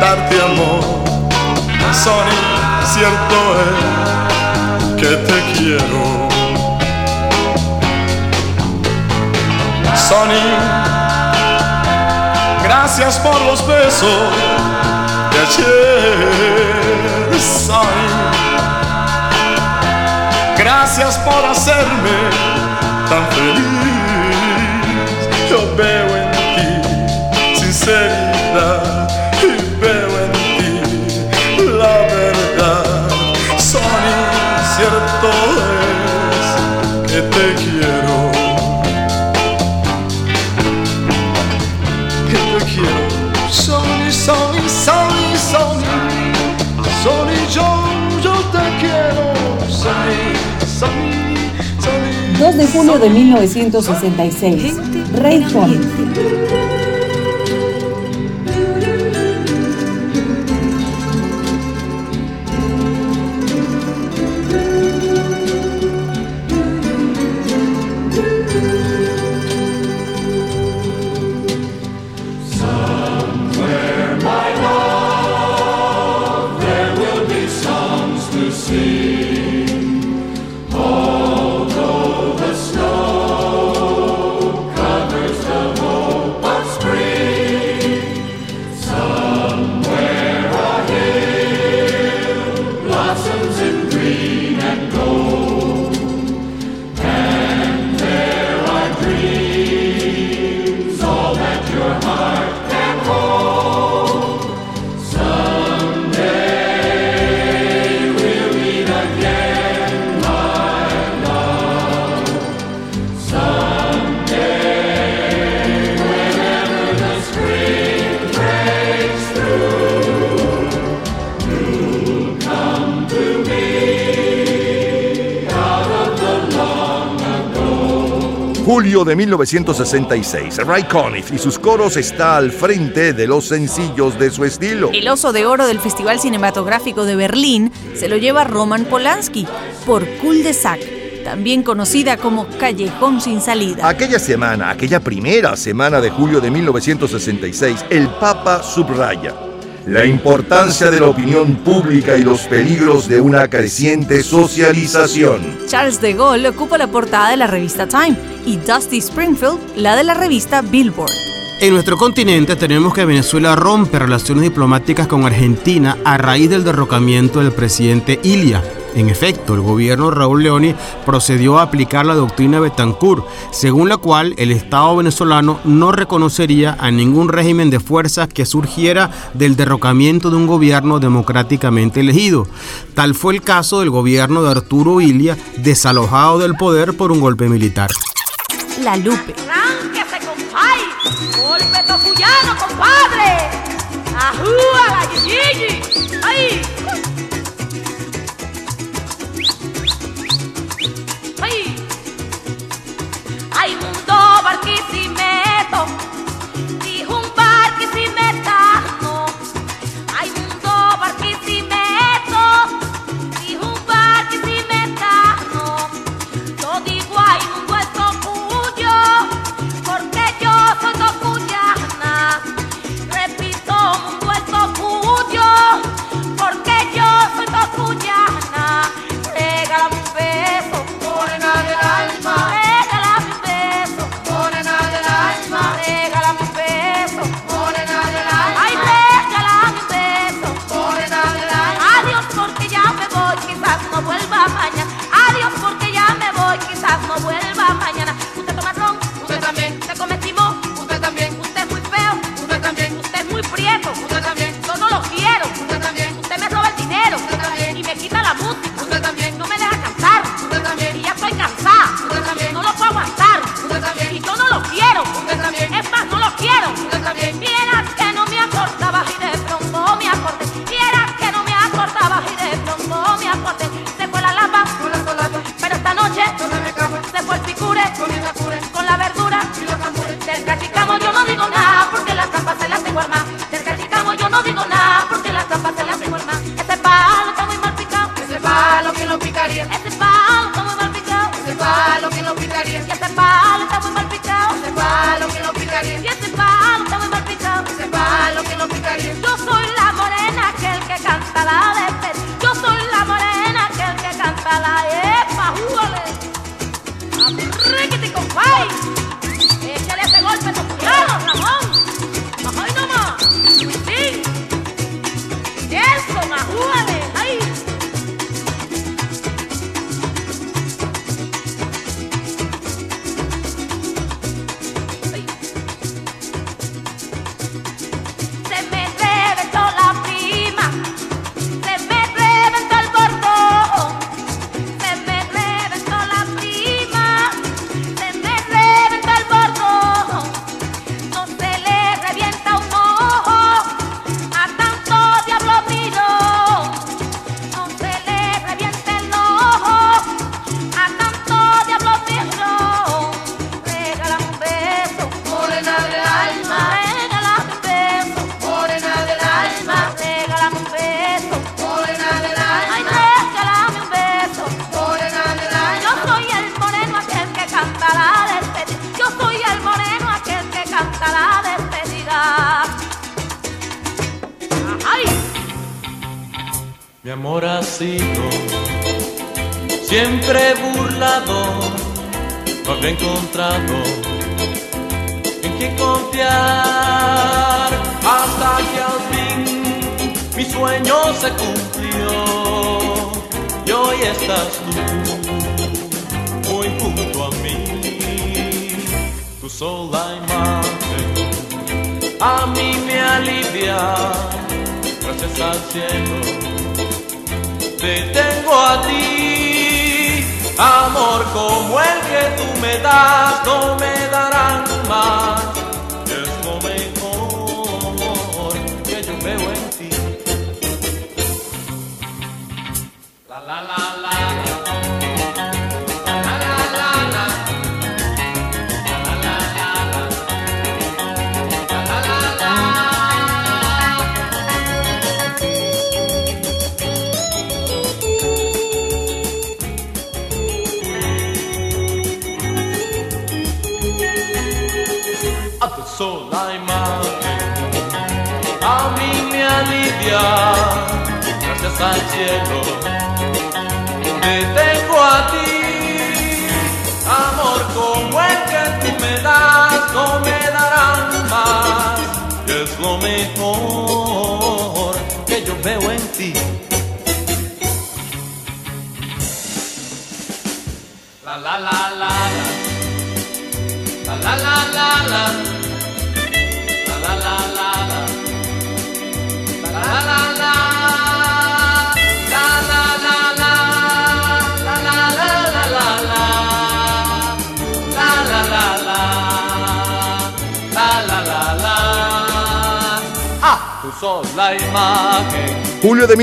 [0.01, 0.83] darte amor.
[1.93, 2.37] Sonny,
[2.93, 6.29] cierto es que te quiero.
[10.09, 10.49] Sonny,
[12.65, 14.33] gracias por los besos
[15.33, 16.29] de ayer.
[17.41, 18.09] Sonny,
[20.57, 22.68] gracias por hacerme
[23.09, 24.99] tan feliz.
[25.51, 29.09] Yo veo en ti sinceridad
[29.43, 29.45] y
[29.81, 33.09] veo en ti la verdad.
[33.59, 34.17] Sonny,
[34.77, 35.31] cierto
[36.37, 38.08] es que te quiero.
[52.69, 54.77] 2 de julio de 1966.
[55.15, 56.78] Ray Conniff.
[128.99, 130.67] Julio de 1966.
[130.67, 134.91] Ray Conniff y sus coros está al frente de los sencillos de su estilo.
[134.93, 139.47] El oso de oro del Festival Cinematográfico de Berlín se lo lleva Roman Polanski
[139.87, 140.81] por Cul de Sac,
[141.23, 143.89] también conocida como Callejón sin salida.
[143.89, 149.48] Aquella semana, aquella primera semana de julio de 1966, el Papa subraya
[149.89, 155.41] la importancia de la opinión pública y los peligros de una creciente socialización.
[155.67, 160.05] Charles de Gaulle ocupa la portada de la revista Time y Dusty Springfield la de
[160.05, 161.11] la revista Billboard.
[161.61, 167.41] En nuestro continente tenemos que Venezuela rompe relaciones diplomáticas con Argentina a raíz del derrocamiento
[167.41, 168.63] del presidente Ilia.
[168.95, 170.75] En efecto, el gobierno de Raúl Leoni
[171.07, 176.91] procedió a aplicar la doctrina Betancourt, según la cual el Estado venezolano no reconocería a
[176.91, 182.47] ningún régimen de fuerzas que surgiera del derrocamiento de un gobierno democráticamente elegido.
[182.95, 187.49] Tal fue el caso del gobierno de Arturo Ilia, desalojado del poder por un golpe
[187.49, 187.91] militar.
[188.83, 189.35] La Lupe.
[191.37, 193.49] ¡Golpe tofuyano, compadre!
[196.23, 196.61] ¡Ay!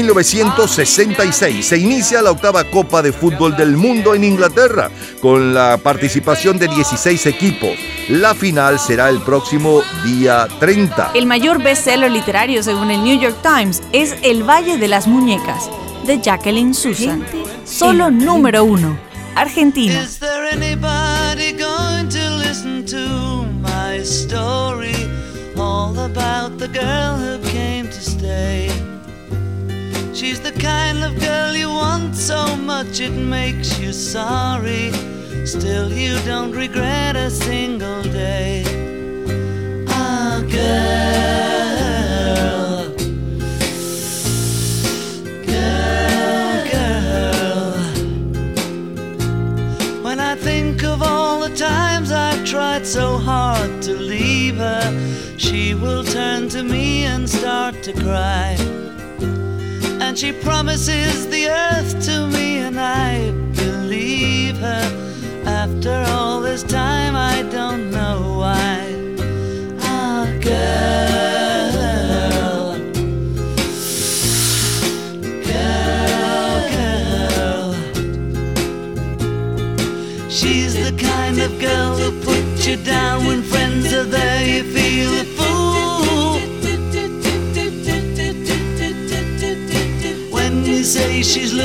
[0.05, 6.59] 1966 se inicia la octava Copa de Fútbol del Mundo en Inglaterra con la participación
[6.59, 7.71] de 16 equipos.
[8.09, 11.11] La final será el próximo día 30.
[11.15, 15.71] El mayor bestseller literario según el New York Times es El Valle de las Muñecas
[16.05, 17.25] de Jacqueline Susan.
[17.63, 18.99] Solo número uno.
[19.35, 20.07] Argentina.
[32.77, 34.91] much it makes you sorry.
[35.45, 38.63] Still, you don't regret a single day.
[39.87, 40.75] Ah, girl.
[45.51, 47.71] Girl, girl.
[50.03, 54.85] When I think of all the times I've tried so hard to leave her,
[55.37, 58.57] she will turn to me and start to cry.
[60.03, 61.47] And she promises the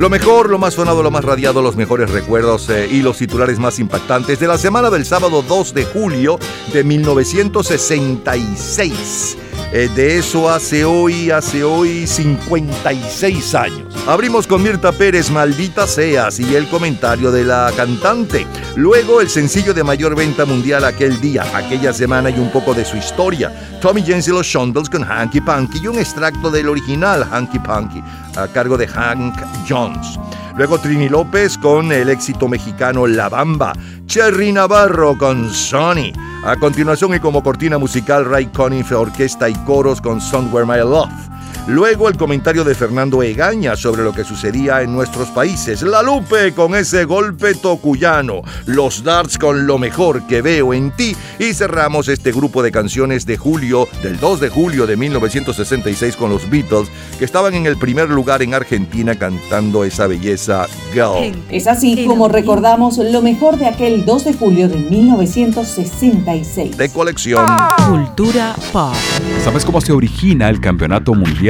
[0.00, 3.58] Lo mejor, lo más sonado, lo más radiado, los mejores recuerdos eh, y los titulares
[3.58, 6.38] más impactantes de la semana del sábado 2 de julio
[6.72, 9.36] de 1966.
[9.72, 13.94] Eh, de eso hace hoy, hace hoy 56 años.
[14.08, 18.46] Abrimos con Mirta Pérez, Maldita Seas, y el comentario de la cantante.
[18.74, 22.84] Luego el sencillo de mayor venta mundial aquel día, aquella semana y un poco de
[22.84, 23.78] su historia.
[23.80, 28.02] Tommy James y los Shondells con Hanky Panky y un extracto del original Hanky Panky
[28.36, 29.36] a cargo de Hank
[29.68, 30.18] Jones.
[30.60, 33.72] Luego Trini López con el éxito mexicano La Bamba.
[34.04, 36.12] Cherry Navarro con Sonny.
[36.44, 41.08] A continuación y como cortina musical Ray Conniff Orquesta y coros con Somewhere My Love.
[41.66, 45.82] Luego el comentario de Fernando Egaña sobre lo que sucedía en nuestros países.
[45.82, 48.42] La Lupe con ese golpe tocuyano.
[48.66, 51.14] Los Darts con lo mejor que veo en ti.
[51.38, 56.30] Y cerramos este grupo de canciones de julio, del 2 de julio de 1966 con
[56.30, 56.88] los Beatles,
[57.18, 61.34] que estaban en el primer lugar en Argentina cantando esa belleza Girl.
[61.50, 66.76] Es así como recordamos lo mejor de aquel 2 de julio de 1966.
[66.76, 67.46] De colección.
[67.88, 68.94] Cultura pop.
[69.44, 71.49] ¿Sabes cómo se origina el Campeonato Mundial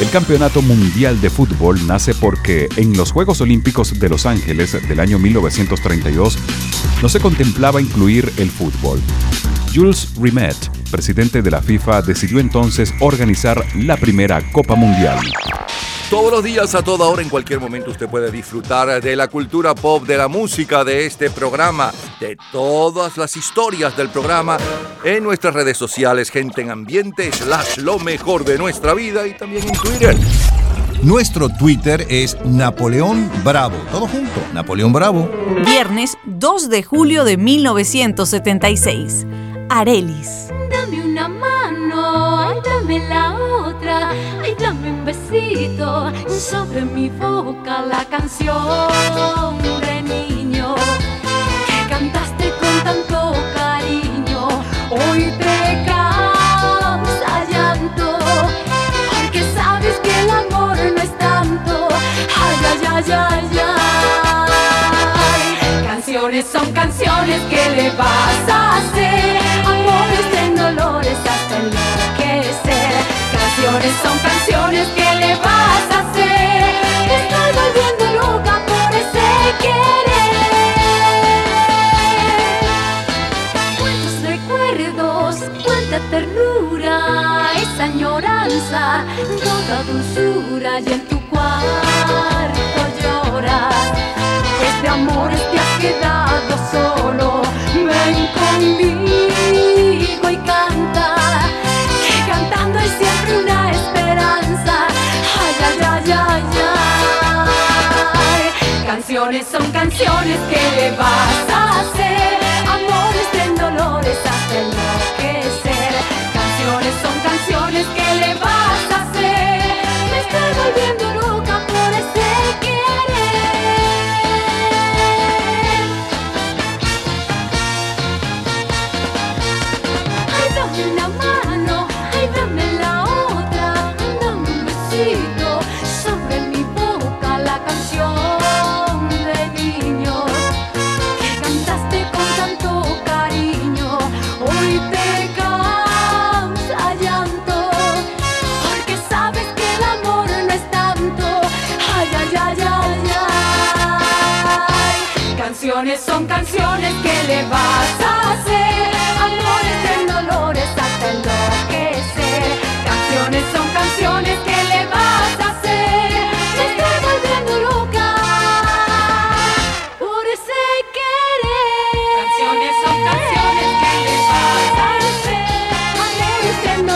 [0.00, 4.98] El Campeonato Mundial de Fútbol nace porque en los Juegos Olímpicos de Los Ángeles del
[4.98, 6.36] año 1932
[7.00, 9.00] no se contemplaba incluir el fútbol.
[9.72, 10.56] Jules Rimet,
[10.90, 15.20] presidente de la FIFA, decidió entonces organizar la primera Copa Mundial.
[16.10, 19.74] Todos los días, a toda hora, en cualquier momento, usted puede disfrutar de la cultura
[19.74, 24.58] pop, de la música, de este programa, de todas las historias del programa
[25.02, 29.66] en nuestras redes sociales, gente en ambiente, slash lo mejor de nuestra vida y también
[29.66, 30.16] en Twitter.
[31.02, 33.76] Nuestro Twitter es Napoleón Bravo.
[33.90, 35.28] Todo junto, Napoleón Bravo.
[35.66, 39.26] Viernes 2 de julio de 1976.
[39.68, 40.48] Arelis.
[40.70, 44.10] Dame una mano, ay, dame la otra,
[44.42, 44.83] ay, dame
[46.28, 50.76] sobre mi boca la canción de niño
[51.66, 54.48] que cantaste con tanto cariño.
[54.90, 58.18] Hoy te causa llanto
[59.10, 61.88] porque sabes que el amor no es tanto.
[62.44, 63.58] Ay, ay, ay, ay,
[64.24, 65.86] ay.
[65.86, 69.38] Canciones son canciones que le vas a hacer.
[69.66, 72.92] Amores en dolores hasta enloquecer.
[73.32, 75.13] Canciones son canciones que
[90.80, 93.92] y en tu cuarto lloras.
[94.60, 97.42] Este amor te has quedado solo,
[97.74, 101.14] ven conmigo y canta,
[102.04, 104.88] que cantando hay siempre una esperanza.
[105.38, 106.42] Ay, ay, ay, ay,
[107.22, 108.84] ay.
[108.84, 114.83] Canciones son canciones que le vas a hacer, amores en dolores hasta enloquecer.
[120.72, 121.03] Me
[155.74, 158.94] Canciones son canciones que le vas a hacer.
[159.26, 162.44] Amores en dolores hasta enloquecer.
[162.84, 166.10] Canciones son canciones que le vas a hacer.
[166.54, 168.08] Me estoy volviendo loca
[169.98, 170.62] por ese
[170.94, 172.22] querer.
[172.22, 175.58] Canciones son canciones que le vas a hacer.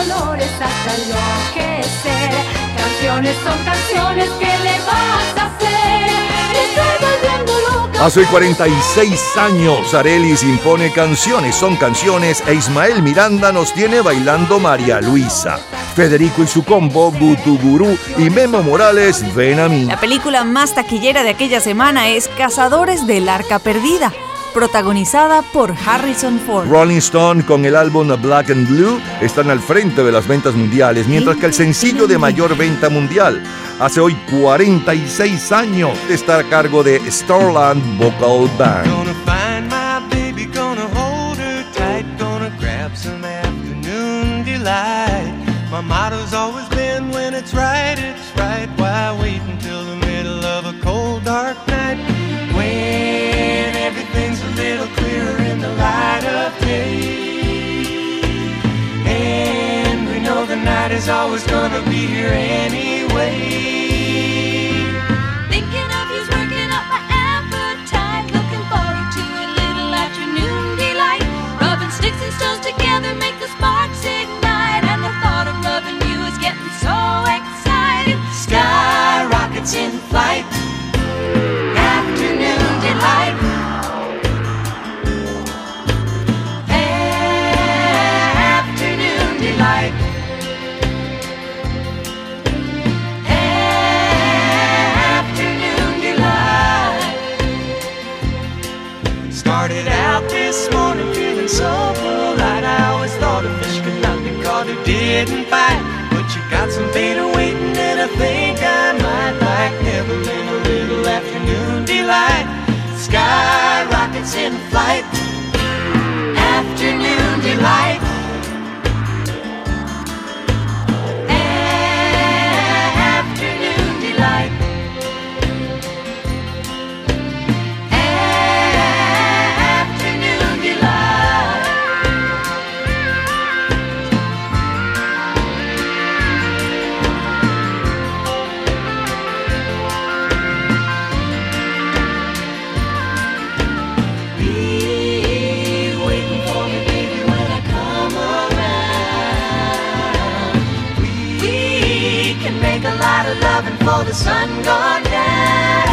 [0.07, 0.55] Amores
[0.95, 2.31] enloquecer.
[2.77, 6.11] Canciones son canciones, ¿qué le vas a hacer?
[6.53, 7.78] Me estoy volviendo loca.
[8.01, 15.01] Hace 46 años, Arelis impone canciones, son canciones, e Ismael Miranda nos tiene bailando María
[15.01, 15.59] Luisa.
[15.95, 19.83] Federico y su combo, Gutu Gurú y Memo Morales, ven a mí.
[19.83, 24.13] La película más taquillera de aquella semana es Cazadores del Arca Perdida,
[24.53, 26.67] protagonizada por Harrison Ford.
[26.69, 31.07] Rolling Stone con el álbum Black and Blue están al frente de las ventas mundiales,
[31.07, 33.43] mientras que el sencillo de mayor venta mundial
[33.79, 39.48] hace hoy 46 años está a cargo de Starland Vocal Band.
[79.69, 80.45] Sky in flight.
[81.77, 83.35] Afternoon delight.
[88.57, 89.93] Afternoon delight.
[95.13, 97.03] Afternoon delight.
[99.31, 102.63] Started out this morning feeling so polite.
[102.63, 105.83] I always thought a fish could not be caught who didn't bite.
[106.09, 108.48] But you got some beta waiting, and I think
[109.69, 112.47] Like Evelyn a little afternoon delight.
[112.97, 115.05] Sky rockets in flight.
[116.35, 118.08] Afternoon delight.
[153.89, 155.89] For the sun gone down.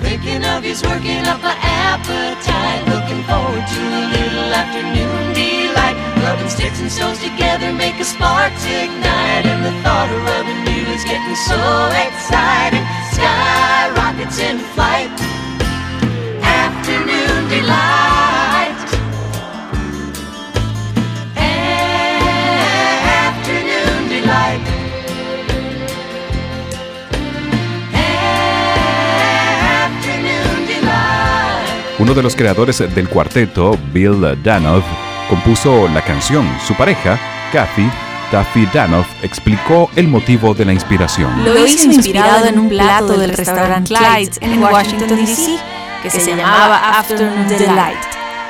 [0.00, 2.82] Thinking of you's working up an appetite.
[2.94, 5.96] Looking forward to a little afternoon delight.
[6.22, 8.52] Rubbing sticks and stones together make a spark
[8.82, 9.46] ignite.
[9.50, 11.60] And the thought of rubbing you is getting so
[12.06, 12.84] exciting.
[13.16, 15.10] Sky rockets in flight.
[16.62, 17.97] Afternoon delight.
[32.08, 34.82] Uno de los creadores del cuarteto, Bill Danoff,
[35.28, 36.48] compuso la canción.
[36.66, 37.20] Su pareja,
[37.52, 37.86] Kathy
[38.30, 41.44] Taffy Danoff, explicó el motivo de la inspiración.
[41.44, 45.58] Lo hizo inspirado en un plato del restaurante Clyde's en Washington, D.C.,
[46.02, 47.98] que se llamaba Afternoon Delight,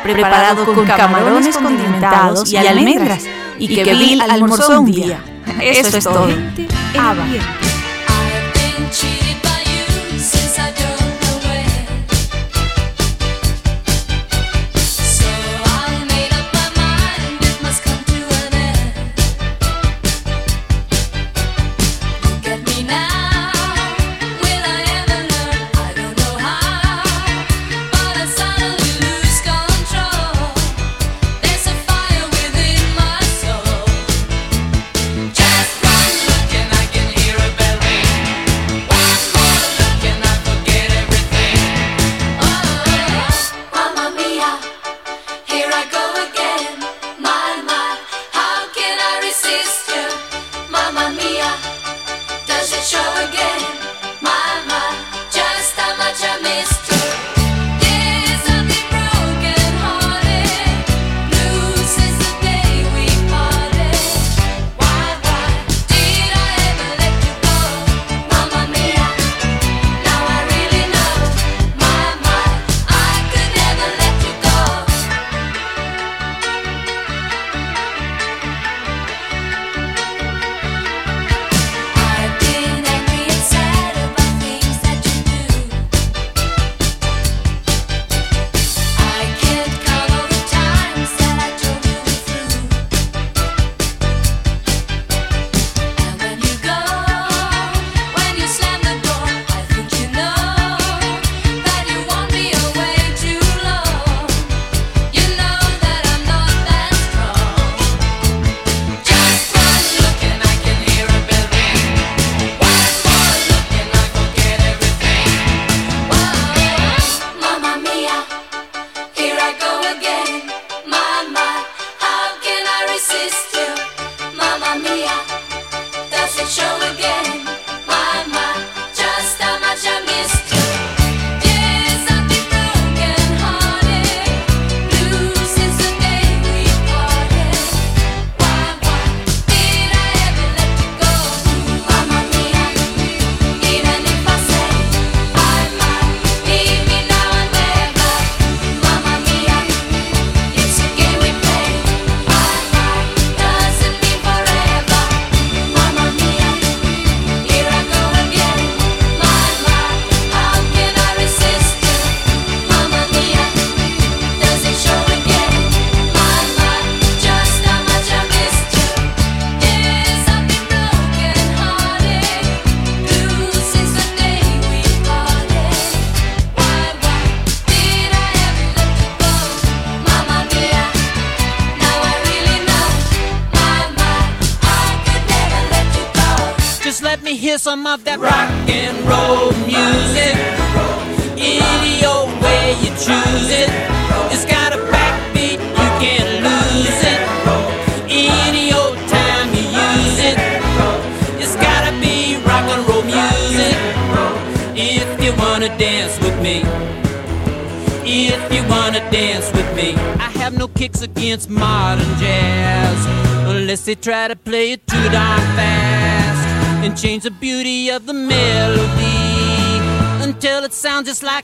[0.05, 3.25] preparado con camarones condimentados y almendras,
[3.59, 5.19] y que Bill almorzó un día.
[5.61, 6.29] Eso es todo.
[6.97, 7.25] Ava.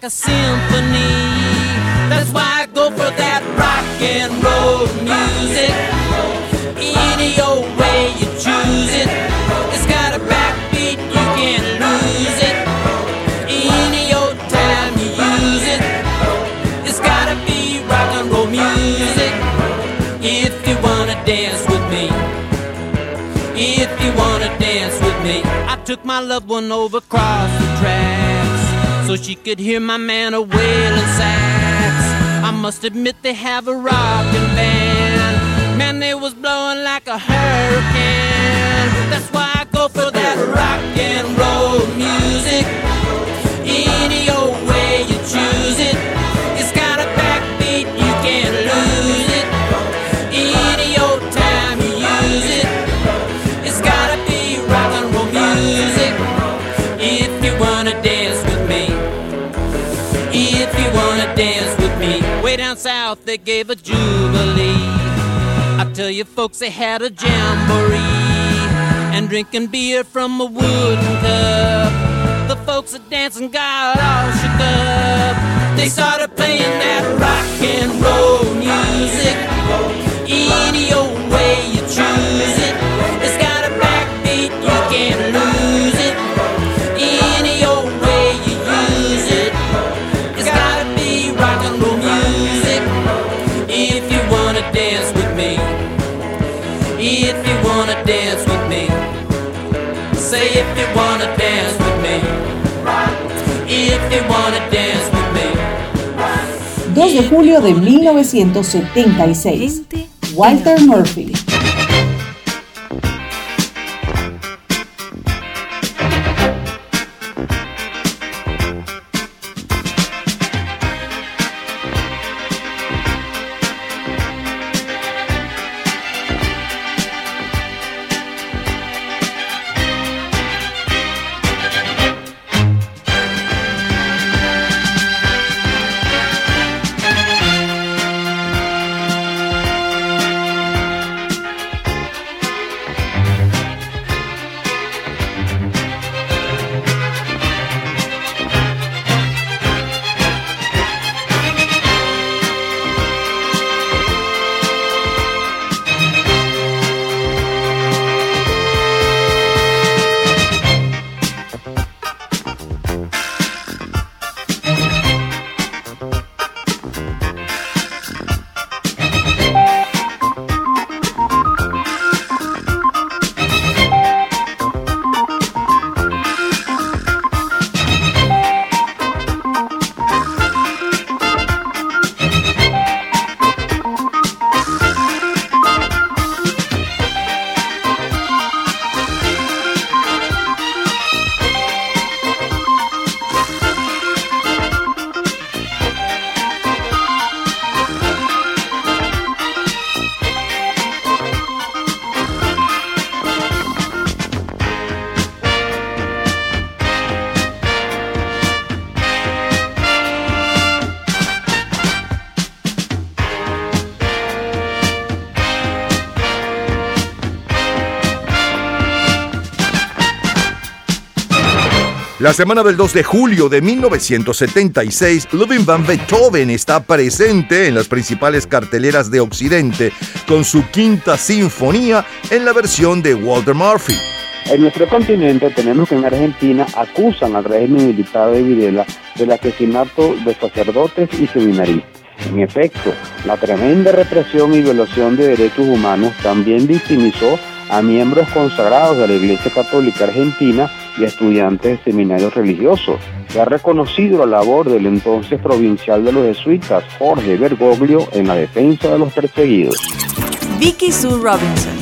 [0.05, 1.14] Like a symphony.
[2.10, 5.72] That's why I go for that rock and roll music.
[6.76, 9.09] Any old way you choose it.
[9.72, 12.56] It's got a backbeat, you can't lose it.
[13.48, 15.82] Any old time you use it.
[16.89, 19.32] It's gotta be rock and roll music.
[20.20, 22.10] If you wanna dance with me.
[23.56, 25.40] If you wanna dance with me.
[25.44, 27.93] I took my loved one over across the tracks.
[29.15, 32.45] So she could hear my man a wailing sax.
[32.45, 35.78] I must admit they have a rockin' band.
[35.78, 38.14] Man, they was blowing like a hurricane.
[63.35, 64.86] They gave a jubilee.
[65.82, 67.98] I tell you folks they had a jamboree.
[69.16, 71.93] And drinking beer from a wooden cup.
[72.48, 75.77] The folks at dancing got all shook up.
[75.77, 79.36] They started playing that rock and roll music.
[80.31, 81.73] Any old way
[106.95, 109.82] 2 de julio de 1976.
[110.36, 111.34] Walter Murphy.
[222.24, 227.86] La semana del 2 de julio de 1976, Ludwig van Beethoven está presente en las
[227.86, 229.92] principales carteleras de Occidente
[230.26, 233.98] con su quinta sinfonía en la versión de Walter Murphy.
[234.46, 238.86] En nuestro continente tenemos que en Argentina acusan al régimen militar de Videla
[239.16, 241.90] del asesinato de sacerdotes y seminaristas.
[242.26, 242.94] En efecto,
[243.26, 247.38] la tremenda represión y violación de derechos humanos también victimizó
[247.68, 253.00] a miembros consagrados de la Iglesia Católica Argentina y estudiantes de seminarios religiosos.
[253.28, 258.34] Se ha reconocido la labor del entonces provincial de los jesuitas, Jorge Bergoglio, en la
[258.34, 259.76] defensa de los perseguidos.
[260.58, 261.73] Vicky Sue Robinson.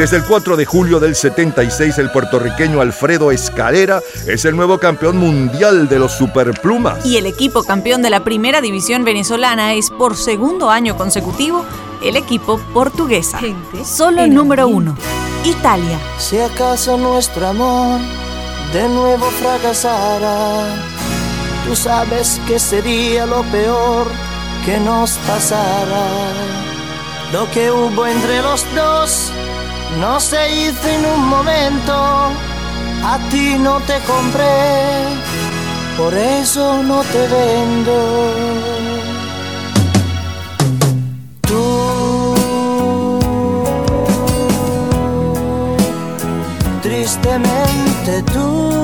[0.00, 5.18] Desde el 4 de julio del 76, el puertorriqueño Alfredo Escalera es el nuevo campeón
[5.18, 7.04] mundial de los Superplumas.
[7.04, 11.66] Y el equipo campeón de la primera división venezolana es por segundo año consecutivo
[12.02, 13.40] el equipo portuguesa.
[13.84, 14.96] Solo número uno,
[15.44, 15.98] Italia.
[16.16, 18.00] Si acaso nuestro amor
[18.72, 20.64] de nuevo fracasara,
[21.66, 24.06] tú sabes que sería lo peor
[24.64, 26.06] que nos pasara.
[27.34, 29.29] Lo que hubo entre los dos
[29.98, 31.92] no se hizo en un momento,
[33.04, 34.46] a ti no te compré,
[35.96, 37.94] por eso no te vendo.
[41.42, 42.38] Tú,
[46.82, 48.79] tristemente tú,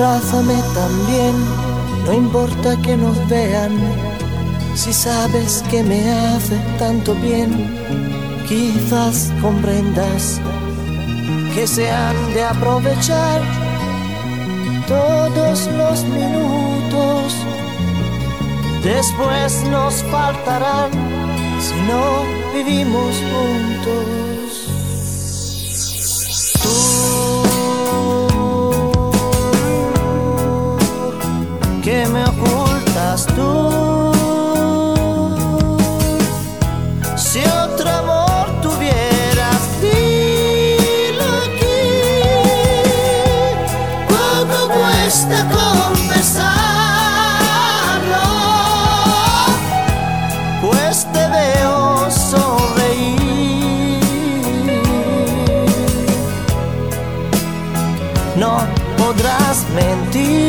[0.00, 1.34] Abrázame también,
[2.06, 3.78] no importa que nos vean,
[4.74, 7.52] si sabes que me hace tanto bien,
[8.48, 10.40] quizás comprendas
[11.54, 13.42] que se han de aprovechar
[14.88, 17.34] todos los minutos.
[18.82, 20.92] Después nos faltarán
[21.60, 24.29] si no vivimos juntos.
[60.12, 60.39] deep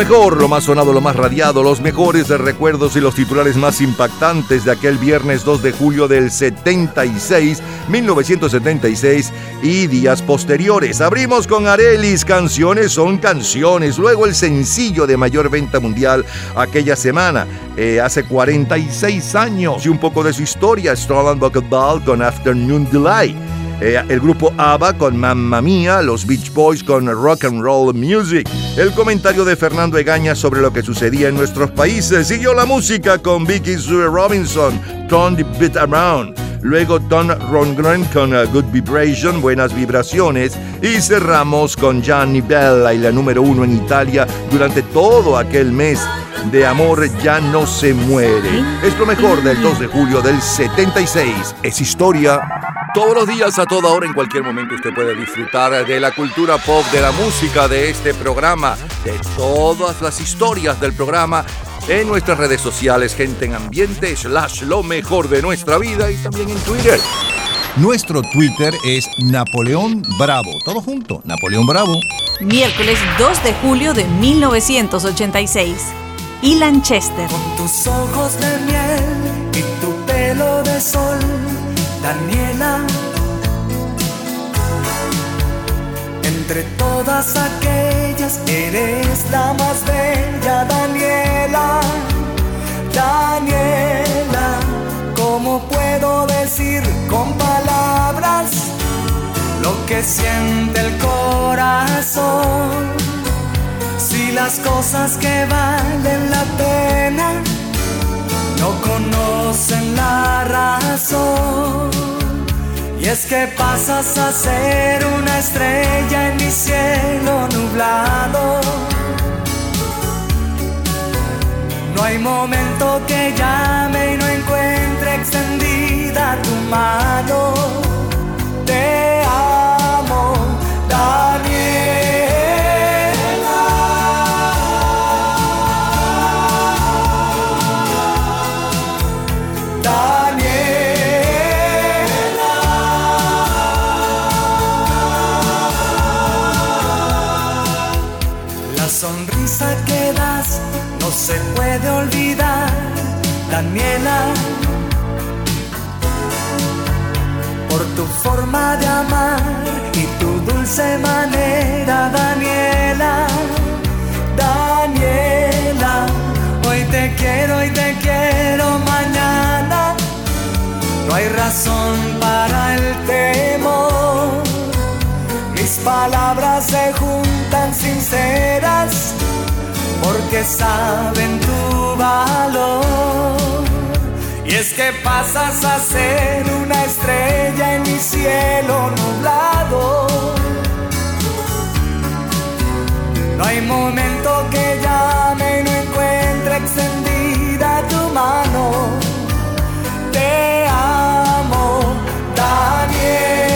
[0.00, 4.64] mejor, lo más sonado, lo más radiado, los mejores recuerdos y los titulares más impactantes
[4.64, 9.30] de aquel viernes 2 de julio del 76, 1976
[9.62, 11.02] y días posteriores.
[11.02, 13.98] Abrimos con Arelis, canciones son canciones.
[13.98, 16.24] Luego el sencillo de mayor venta mundial
[16.56, 17.46] aquella semana,
[17.76, 19.84] eh, hace 46 años.
[19.84, 23.36] Y un poco de su historia, Stolen Bucket Ball con Afternoon Delight.
[23.82, 28.46] Eh, el grupo ABBA con Mamma Mía, los Beach Boys con Rock and Roll Music.
[28.76, 32.28] El comentario de Fernando Egaña sobre lo que sucedía en nuestros países.
[32.28, 34.78] Siguió la música con Vicky Sue Robinson,
[35.08, 36.38] Turn the Beat Around.
[36.62, 40.58] Luego Don Rongren con uh, Good Vibration, Buenas Vibraciones.
[40.82, 45.98] Y cerramos con Gianni Bella y la número uno en Italia durante todo aquel mes
[46.52, 48.62] de Amor ya no se muere.
[48.82, 51.54] Es lo mejor del 2 de julio del 76.
[51.62, 52.40] Es historia.
[52.92, 56.58] Todos los días, a toda hora, en cualquier momento, usted puede disfrutar de la cultura
[56.58, 61.44] pop, de la música, de este programa, de todas las historias del programa
[61.88, 66.50] en nuestras redes sociales, gente en ambiente, slash lo mejor de nuestra vida y también
[66.50, 66.98] en Twitter.
[67.76, 70.50] Nuestro Twitter es Napoleón Bravo.
[70.64, 71.94] Todo junto, Napoleón Bravo.
[72.40, 75.76] Miércoles 2 de julio de 1986.
[76.42, 77.28] Ilan Chester.
[77.56, 79.04] tus ojos de miel
[79.54, 81.18] y tu pelo de sol,
[82.02, 82.49] Daniela.
[86.50, 91.80] Entre todas aquellas eres la más bella, Daniela.
[92.92, 94.58] Daniela,
[95.14, 98.50] ¿cómo puedo decir con palabras
[99.62, 102.18] lo que siente el corazón?
[103.96, 107.30] Si las cosas que valen la pena
[108.58, 111.99] no conocen la razón.
[113.00, 118.60] Y es que pasas a ser una estrella en mi cielo nublado.
[121.96, 127.54] No hay momento que llame y no encuentre extendida tu mano.
[128.66, 129.22] Te
[158.00, 159.40] tu forma de amar
[159.92, 163.14] y tu dulce manera, Daniela.
[164.42, 165.94] Daniela,
[166.66, 169.94] hoy te quiero y te quiero mañana.
[171.06, 171.94] No hay razón
[172.24, 174.42] para el temor.
[175.56, 178.92] Mis palabras se juntan sinceras
[180.02, 183.39] porque saben tu valor.
[184.50, 190.08] Y es que pasas a ser una estrella en mi cielo nublado.
[193.38, 198.88] No hay momento que llame y no encuentre extendida tu mano.
[200.10, 201.94] Te amo,
[202.34, 203.49] Daniela.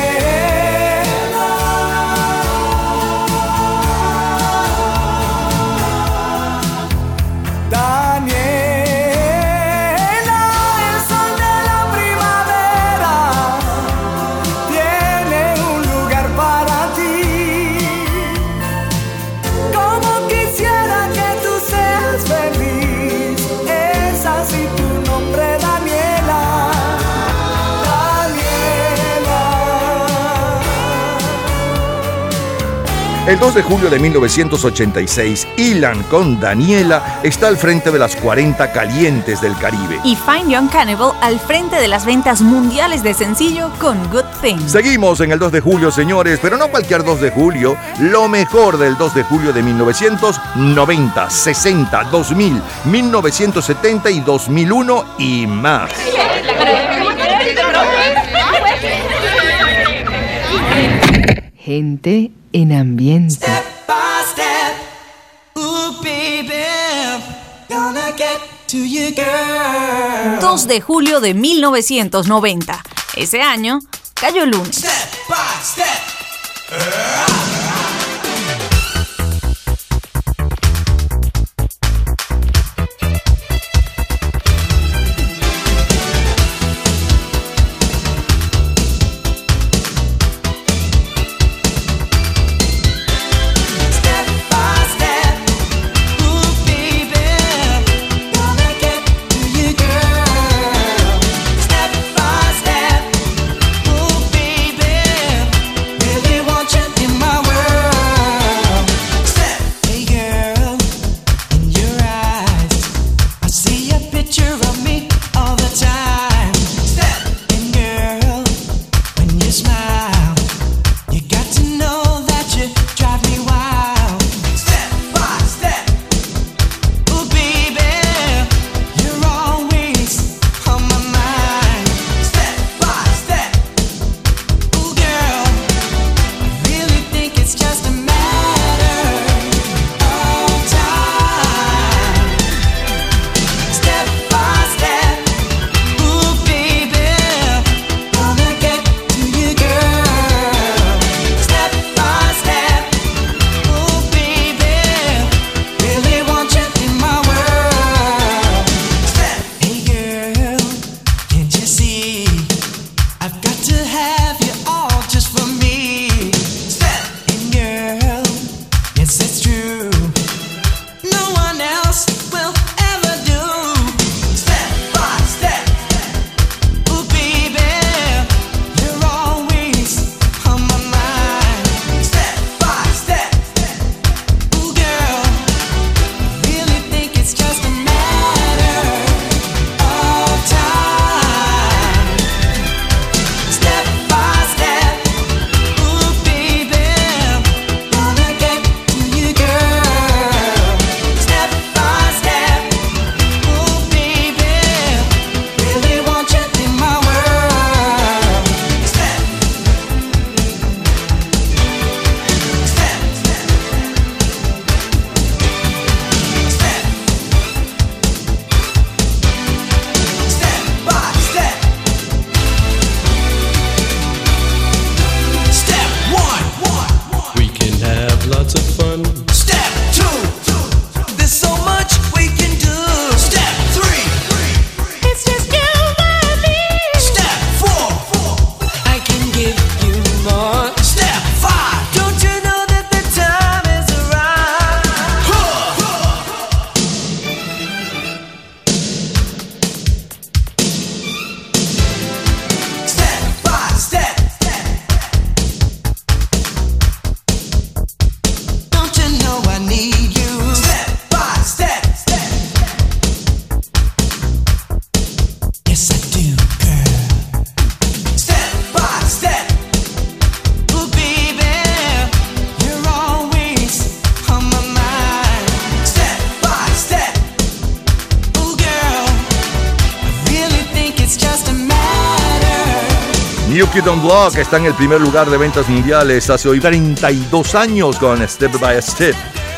[33.34, 38.70] El 2 de julio de 1986, Ilan con Daniela está al frente de las 40
[38.70, 39.98] calientes del Caribe.
[40.04, 44.68] Y Fine Young Cannibal al frente de las ventas mundiales de sencillo con Good Thing.
[44.68, 48.78] Seguimos en el 2 de julio, señores, pero no cualquier 2 de julio, lo mejor
[48.78, 55.90] del 2 de julio de 1990, 60, 2000, 1970 y 2001 y más.
[61.64, 63.46] Gente en ambiente.
[63.86, 63.94] by
[64.30, 64.76] step.
[65.56, 66.62] Ooh, baby,
[67.70, 70.38] gonna get to you, girl.
[70.40, 72.82] 2 de julio de 1990.
[73.16, 73.78] Ese año
[74.12, 74.82] cayó lunes.
[75.26, 75.86] By step.
[76.66, 77.43] Step
[284.14, 288.60] Block está en el primer lugar de ventas mundiales hace hoy 32 años con Step
[288.60, 289.16] by Step.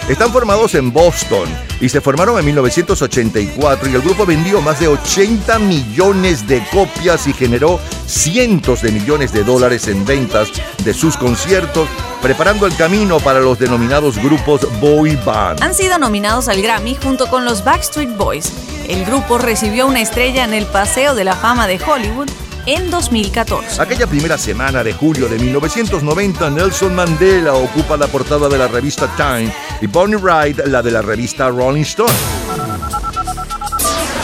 [0.08, 1.46] Están formados en Boston
[1.78, 7.26] y se formaron en 1984 y el grupo vendió más de 80 millones de copias
[7.26, 10.48] y generó cientos de millones de dólares en ventas
[10.82, 11.86] de sus conciertos,
[12.22, 15.62] preparando el camino para los denominados grupos boy band.
[15.62, 18.50] Han sido nominados al Grammy junto con los Backstreet Boys.
[18.88, 22.30] El grupo recibió una estrella en el Paseo de la Fama de Hollywood
[22.66, 23.80] en 2014.
[23.80, 29.08] Aquella primera semana de julio de 1990, Nelson Mandela ocupa la portada de la revista
[29.16, 32.12] Time y Bonnie Wright la de la revista Rolling Stone.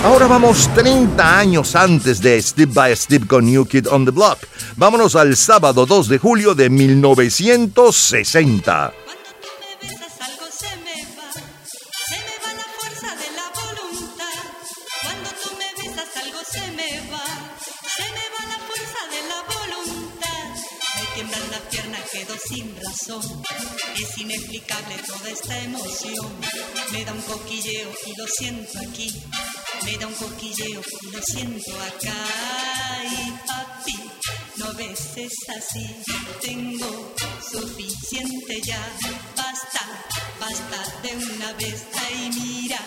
[0.04, 4.40] Ahora vamos 30 años antes de Step by Step con New Kid on the Block.
[4.76, 9.01] Vámonos al sábado 2 de julio de 1960.
[28.06, 29.12] Y lo siento aquí.
[29.84, 32.14] Me da un coquilleo y lo siento acá.
[33.04, 33.98] Y papi,
[34.56, 35.86] no beses así.
[36.40, 37.14] Tengo
[37.50, 38.80] suficiente ya.
[39.36, 39.82] Basta,
[40.40, 41.84] basta de una vez.
[41.94, 42.78] Ay, mira,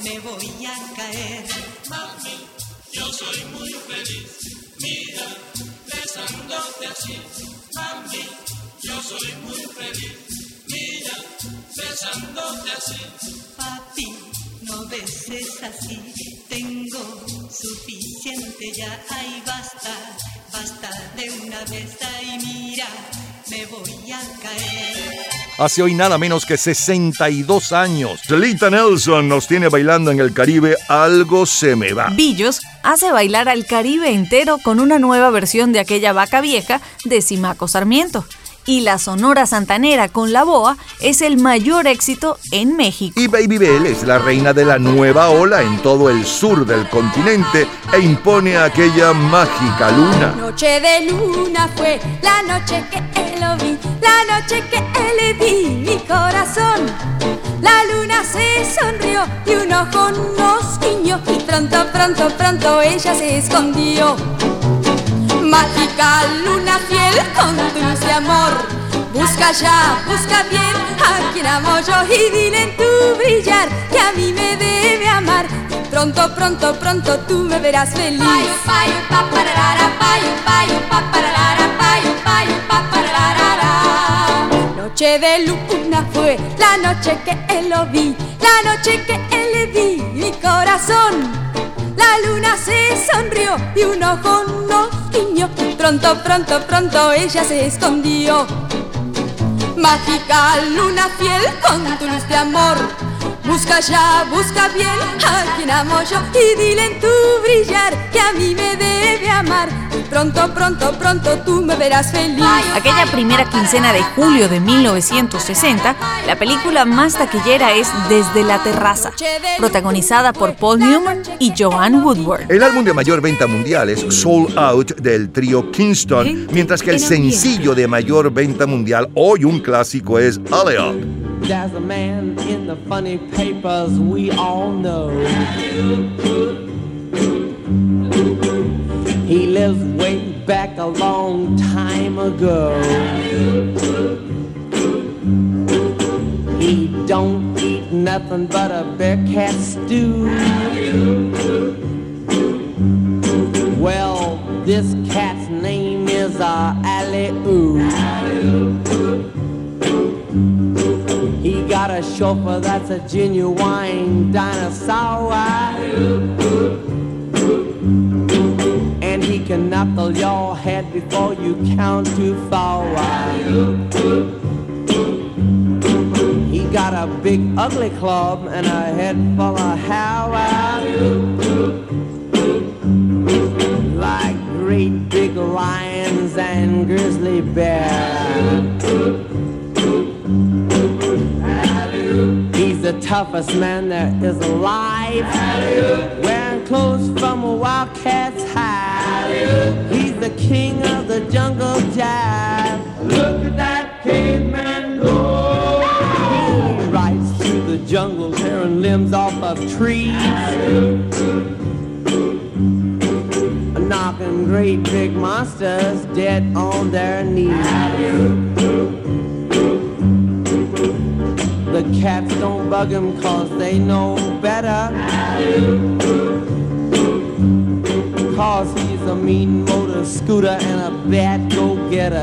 [0.00, 1.46] me voy a caer.
[1.88, 2.46] Mami,
[2.92, 4.28] yo soy muy feliz.
[4.80, 5.26] Mira,
[5.86, 7.16] besándote así.
[7.74, 8.26] Mami,
[8.82, 10.16] yo soy muy feliz.
[10.66, 11.16] Mira,
[11.76, 13.00] besándote así.
[13.56, 14.11] Papi,
[14.72, 16.00] no beses así.
[16.48, 16.98] Tengo
[17.50, 19.00] suficiente ya.
[19.10, 19.94] Ay, basta,
[20.52, 21.96] basta de una vez.
[22.16, 22.86] Ay, mira,
[23.50, 25.32] me voy a caer.
[25.58, 28.20] Hace hoy nada menos que 62 años.
[28.28, 32.08] Delita Nelson nos tiene bailando en el Caribe Algo se me va.
[32.08, 37.20] Billos hace bailar al Caribe entero con una nueva versión de aquella vaca vieja de
[37.20, 38.24] Simaco Sarmiento.
[38.64, 43.18] Y la Sonora Santanera con la Boa es el mayor éxito en México.
[43.20, 46.88] Y Baby Bell es la reina de la nueva ola en todo el sur del
[46.88, 50.34] continente e impone aquella mágica luna.
[50.38, 55.34] Noche de luna fue la noche que él lo vi, la noche que él le
[55.44, 56.86] di mi corazón.
[57.60, 63.38] La luna se sonrió y un ojo nos guiñó y pronto, pronto, pronto ella se
[63.38, 64.16] escondió.
[65.52, 67.54] Mágica luna fiel con
[68.00, 68.52] de amor.
[69.12, 74.12] Busca ya, busca bien a quien amo yo y dile en tu brillar que a
[74.12, 75.46] mí me debe amar.
[75.90, 78.18] Pronto, pronto, pronto tú me verás feliz.
[78.18, 83.72] Payo, payo, pa, pararara, payo, payo, pa, pararara, payo, payo, pa, pararara.
[84.74, 89.66] Noche de luna fue la noche que él lo vi, la noche que él le
[89.66, 91.30] di mi corazón.
[91.96, 95.48] La luna se sonrió y un ojo nos guiñó.
[95.76, 98.46] Pronto, pronto, pronto ella se escondió.
[99.76, 102.76] Mágica luna fiel con tu luz de amor.
[103.44, 104.86] Busca ya, busca bien
[105.26, 107.08] a quien amo yo y dile en tu
[107.42, 109.68] brillar que a mí me debe amar.
[109.98, 112.44] Y pronto, pronto, pronto tú me verás feliz.
[112.74, 115.96] Aquella primera quincena de julio de 1960,
[116.26, 119.10] la película más taquillera es Desde la Terraza,
[119.58, 122.50] protagonizada por Paul Newman y Joanne Woodward.
[122.50, 127.00] El álbum de mayor venta mundial es Soul Out del trío Kingston, mientras que el
[127.00, 131.21] sencillo de mayor venta mundial, hoy un clásico, es Alley Up.
[131.42, 135.10] There's a man in the funny papers we all know.
[139.26, 142.80] He lives way back a long time ago.
[146.58, 150.26] He don't eat nothing but a bear cat stew.
[153.78, 157.30] Well, this cat's name is uh, Ali
[161.42, 165.32] He got a chauffeur that's a genuine dinosaur.
[169.02, 172.86] And he can knuckle your head before you count too far.
[176.52, 180.28] He got a big ugly club and a head full of hair.
[183.96, 189.41] Like great big lions and grizzly bears.
[192.54, 195.24] He's the toughest man there is alive.
[196.22, 199.90] Wearing clothes from a wildcat's hide.
[199.90, 203.02] He's the king of the jungle jive.
[203.02, 205.80] Look at that caveman go.
[205.80, 210.12] He rides through the jungle tearing limbs off of trees.
[213.88, 217.66] Knocking great big monsters dead on their knees.
[222.00, 224.90] Cats don't bug him cause they know better.
[228.36, 232.22] Cause he's a mean motor scooter and a bad go-getter.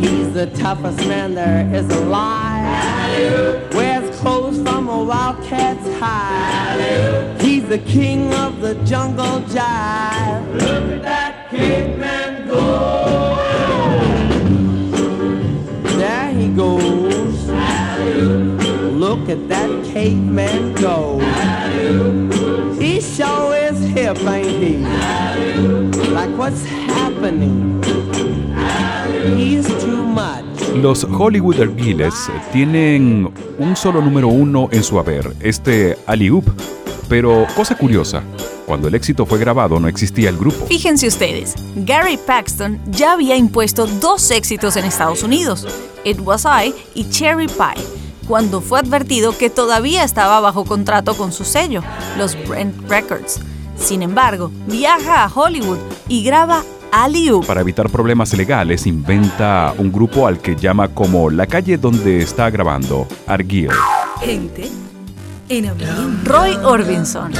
[0.00, 3.74] He's the toughest man there is alive.
[3.74, 7.40] Wears clothes from a wildcat's hide.
[7.40, 10.52] He's the king of the jungle jive.
[10.54, 14.09] Look at that caveman go.
[16.60, 17.48] Goes.
[18.92, 21.18] Look at that caveman go.
[22.78, 24.76] He sure is hip, ain't he?
[26.12, 27.82] Like what's happening?
[29.38, 30.44] He's too much.
[30.74, 36.44] Los Hollywood Herbiles tienen un solo número uno en su haber, este Alley Oop.
[37.08, 38.22] Pero, cosa curiosa,
[38.70, 40.64] cuando el éxito fue grabado no existía el grupo.
[40.66, 45.66] Fíjense ustedes, Gary Paxton ya había impuesto dos éxitos en Estados Unidos,
[46.04, 47.84] It Was I y Cherry Pie,
[48.28, 51.82] cuando fue advertido que todavía estaba bajo contrato con su sello,
[52.16, 53.40] los Brent Records.
[53.76, 56.62] Sin embargo, viaja a Hollywood y graba
[57.32, 57.46] Oop.
[57.46, 62.50] Para evitar problemas legales, inventa un grupo al que llama como la calle donde está
[62.50, 63.70] grabando, Argyll.
[64.20, 64.70] Gente
[65.48, 66.24] en.
[66.24, 67.32] Roy Orbison.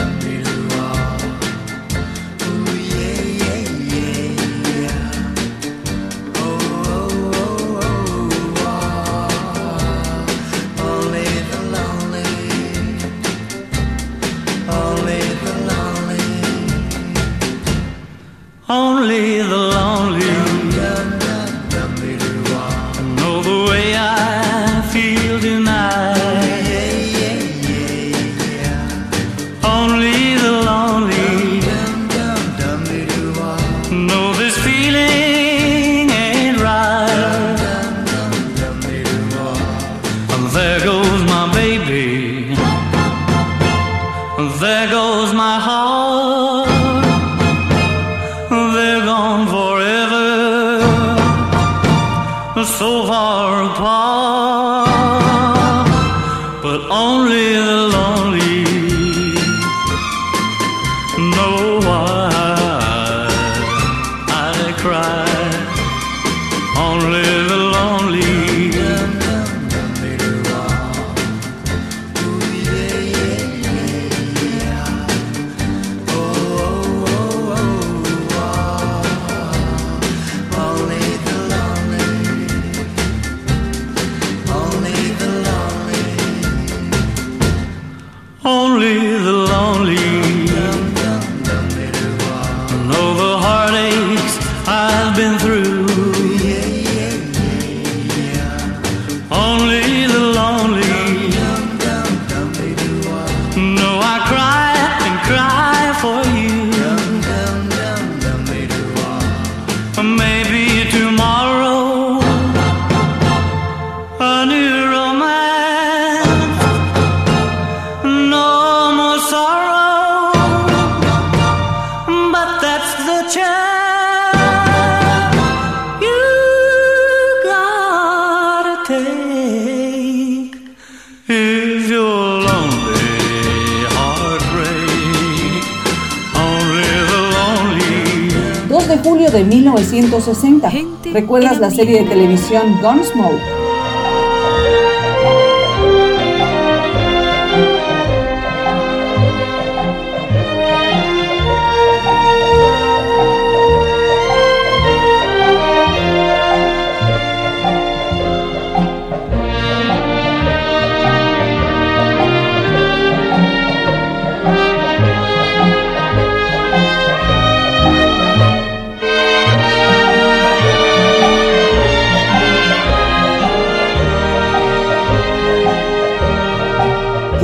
[140.31, 141.11] 1960.
[141.13, 143.60] ¿Recuerdas la serie de televisión Gunsmoke?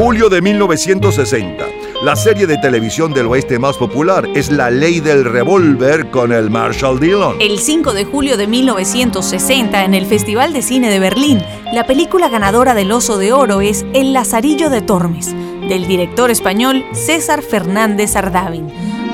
[0.06, 1.64] Julio de 1960.
[2.04, 6.48] La serie de televisión del oeste más popular es La Ley del Revólver con el
[6.48, 7.38] Marshall Dillon.
[7.40, 11.42] El 5 de julio de 1960, en el Festival de Cine de Berlín,
[11.72, 15.34] la película ganadora del Oso de Oro es El Lazarillo de Tormes,
[15.68, 18.68] del director español César Fernández Ardávin,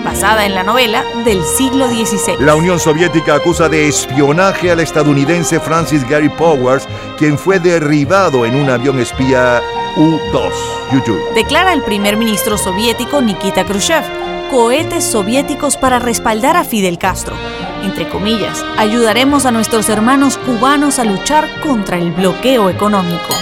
[0.05, 2.35] basada en la novela del siglo XVI.
[2.39, 6.87] La Unión Soviética acusa de espionaje al estadounidense Francis Gary Powers,
[7.17, 9.63] quien fue derribado en un avión espía
[9.97, 10.53] U-2.
[10.93, 11.21] YouTube.
[11.35, 14.05] Declara el primer ministro soviético Nikita Khrushchev.
[14.51, 17.37] Cohetes soviéticos para respaldar a Fidel Castro.
[17.83, 23.35] Entre comillas, ayudaremos a nuestros hermanos cubanos a luchar contra el bloqueo económico.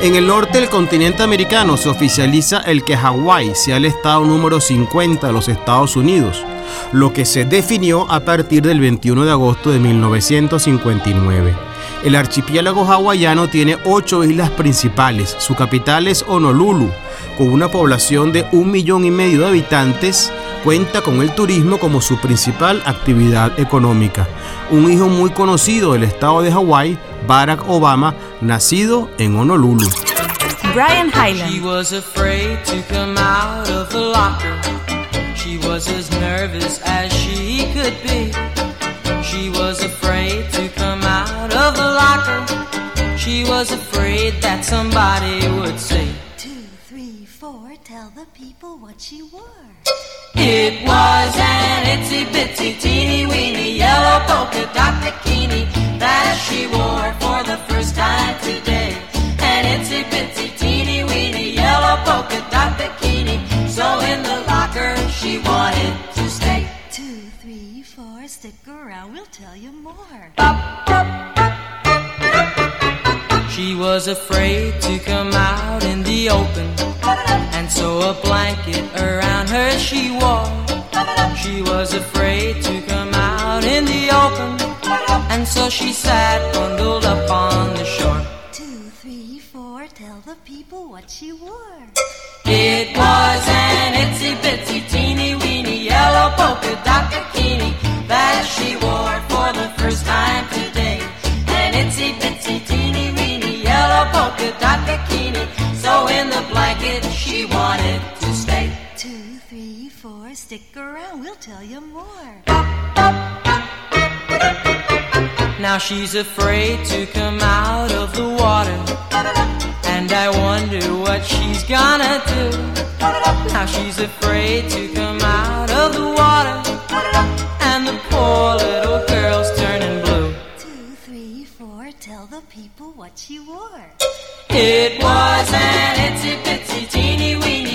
[0.00, 4.60] En el norte del continente americano se oficializa el que Hawái sea el estado número
[4.60, 6.44] 50 de los Estados Unidos,
[6.92, 11.75] lo que se definió a partir del 21 de agosto de 1959.
[12.06, 15.34] El archipiélago hawaiano tiene ocho islas principales.
[15.40, 16.88] Su capital es Honolulu,
[17.36, 20.32] con una población de un millón y medio de habitantes.
[20.62, 24.28] Cuenta con el turismo como su principal actividad económica.
[24.70, 26.96] Un hijo muy conocido del estado de Hawái,
[27.26, 29.88] Barack Obama, nacido en Honolulu.
[30.74, 31.64] Brian She Highland.
[31.64, 34.54] was afraid to come out of the locker.
[35.34, 38.30] She was as nervous as she could be.
[39.24, 40.05] She was afraid
[43.26, 46.06] She was afraid that somebody would say,
[46.38, 49.66] Two, three, four, tell the people what she wore.
[50.36, 55.66] It was an itsy bitsy teeny weeny yellow polka dot bikini
[55.98, 58.94] that she wore for the first time today.
[59.42, 63.42] An itsy bitsy teeny weeny yellow polka dot bikini.
[63.68, 66.70] So in the locker she wanted to stay.
[66.92, 70.30] Two, three, four, stick around, we'll tell you more.
[70.38, 70.85] She
[73.86, 76.68] was afraid to come out in the open,
[77.56, 80.50] and so a blanket around her she wore.
[81.42, 84.50] She was afraid to come out in the open,
[85.32, 88.22] and so she sat bundled up on the shore.
[88.50, 91.82] Two, three, four, tell the people what she wore.
[92.44, 97.70] It was an itsy bitsy teeny weeny yellow polka dot bikini
[98.08, 98.85] that she wore
[106.08, 108.70] In the blanket she wanted to stay.
[108.96, 112.42] Two, three, four, stick around, we'll tell you more.
[115.60, 118.78] Now she's afraid to come out of the water.
[119.84, 122.50] And I wonder what she's gonna do.
[123.52, 126.56] Now she's afraid to come out of the water.
[127.60, 128.75] And the poor
[132.96, 133.84] what she wore.
[134.48, 137.65] It was an itsy bitsy teeny weeny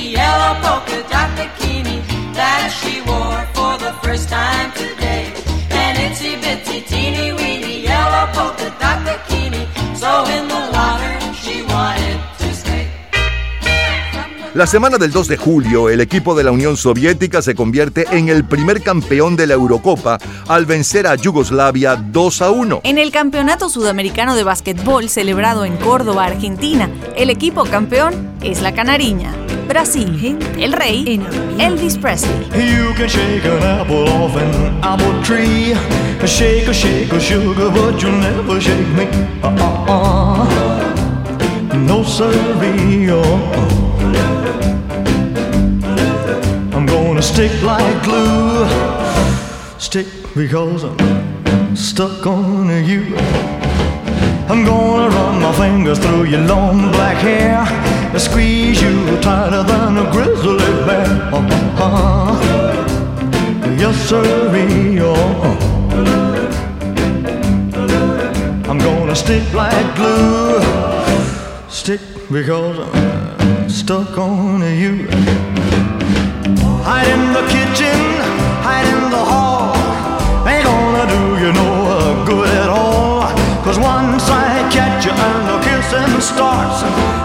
[14.53, 18.27] La semana del 2 de julio, el equipo de la Unión Soviética se convierte en
[18.27, 20.17] el primer campeón de la Eurocopa
[20.49, 22.81] al vencer a Yugoslavia 2 a 1.
[22.83, 28.73] En el Campeonato Sudamericano de Básquetbol celebrado en Córdoba, Argentina, el equipo campeón es la
[28.73, 29.33] Canariña.
[29.69, 31.21] Brasil, el rey,
[31.57, 32.49] Elvis Presley.
[32.53, 35.75] You can shake an apple off an apple tree.
[36.25, 39.07] Shake a shake a sugar, but you'll never shake me.
[39.41, 40.45] Uh-uh-uh.
[41.87, 43.90] No siree.
[46.75, 48.67] I'm gonna stick like glue.
[49.79, 53.15] Stick because I'm stuck on you.
[54.49, 57.65] I'm gonna run my fingers through your long black hair.
[58.11, 61.07] And squeeze you tighter than a grizzly bear.
[61.33, 62.61] Uh-huh.
[63.77, 64.11] Yes.
[64.11, 64.21] Oh.
[68.69, 70.61] I'm gonna stick like glue.
[71.69, 73.20] Stick because I'm
[73.71, 75.07] stuck on you.
[76.83, 77.99] Hide in the kitchen,
[78.67, 79.73] hide in the hall.
[80.45, 83.21] Ain't gonna do you no good at all.
[83.63, 86.83] Cause once I catch you and the kissing starts,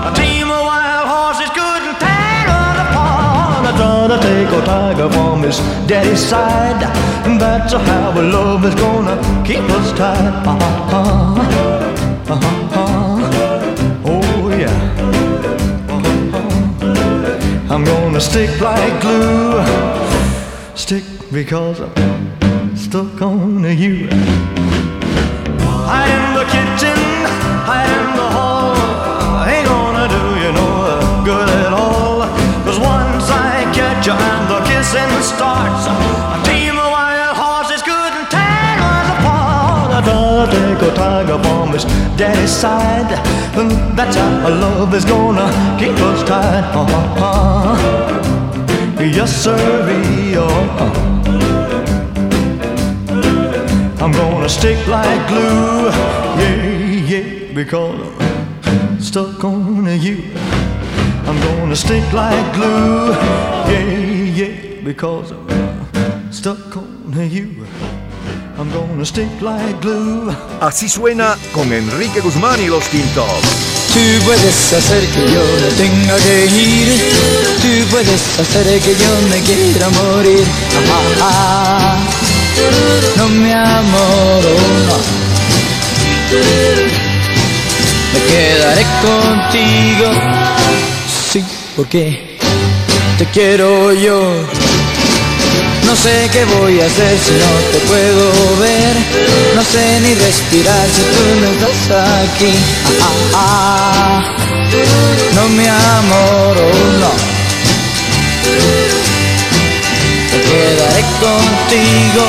[0.08, 3.66] a team of wild horses couldn't tear us apart.
[3.66, 5.58] I try to take a tiger from his
[5.88, 6.82] daddy's side.
[7.26, 10.46] And that's how our love is gonna keep us tied.
[10.46, 11.42] Uh-huh.
[12.28, 13.05] Uh-huh.
[17.68, 19.60] I'm gonna stick like glue.
[20.76, 21.02] Stick
[21.32, 24.06] because I'm stuck on you.
[25.90, 26.96] Hide in the kitchen,
[27.66, 28.76] hide in the hall.
[29.42, 32.20] I Ain't gonna do you no good at all.
[32.64, 36.15] Cause once I catch you and the kissing starts,
[41.16, 41.84] a tiger from his
[42.16, 43.10] daddy's side.
[43.96, 45.48] That's how love is gonna
[45.78, 46.64] keep us tied.
[46.74, 47.76] Uh-huh.
[49.00, 49.56] Yes, sir,
[50.38, 50.92] oh.
[54.00, 55.90] I'm gonna stick like glue,
[56.40, 58.00] yeah, yeah, because
[58.66, 60.22] I'm stuck on you.
[61.26, 63.10] I'm gonna stick like glue.
[63.70, 63.84] Yeah,
[64.40, 67.66] yeah, because I'm stuck on you.
[70.60, 73.26] Así suena con Enrique Guzmán y los Tintos.
[73.92, 76.88] Tú puedes hacer que yo no tenga que ir.
[77.60, 80.44] Tú puedes hacer que yo me quiera morir.
[80.74, 82.06] Ah, ah, ah.
[83.16, 84.54] No me amoro,
[84.86, 84.96] no.
[88.12, 90.12] Me quedaré contigo.
[91.30, 91.44] Sí,
[91.76, 92.38] porque
[93.18, 94.46] te quiero yo.
[95.86, 98.96] No sé qué voy a hacer si no te puedo ver.
[99.54, 102.52] No sé ni respirar si tú no estás aquí.
[103.00, 104.36] Ah, ah, ah.
[105.34, 106.66] No me amoro,
[107.00, 107.10] no.
[110.32, 112.24] Me quedaré contigo.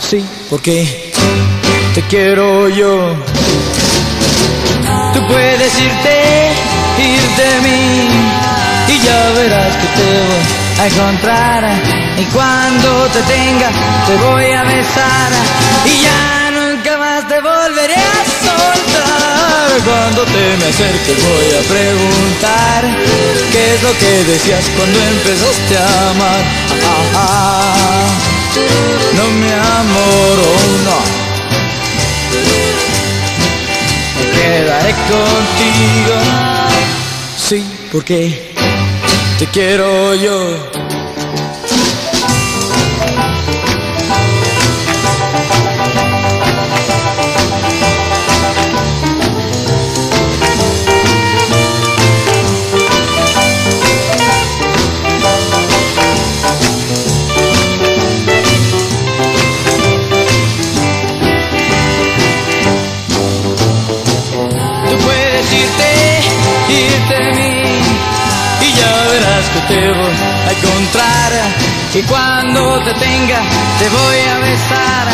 [0.00, 1.12] Sí, porque
[1.94, 3.16] te quiero yo.
[5.12, 6.52] Tú puedes irte,
[6.98, 8.08] irte de mí.
[8.88, 11.62] Y ya verás que te voy a encontrar.
[12.18, 13.70] Y cuando te tenga,
[14.06, 15.30] te voy a besar.
[15.84, 19.80] Y ya nunca más te volveré a soltar.
[19.84, 22.80] Cuando te me acerques, voy a preguntar:
[23.52, 26.44] ¿Qué es lo que decías cuando empezaste a amar?
[29.16, 30.48] No me amoro,
[30.84, 30.98] no.
[34.16, 36.16] Me quedaré contigo.
[37.36, 38.49] Sí, porque
[39.40, 40.89] te quiero yo.
[69.70, 70.16] Te voy
[70.48, 71.32] a encontrar.
[71.94, 73.40] Y cuando te tenga
[73.78, 75.06] te voy a besar.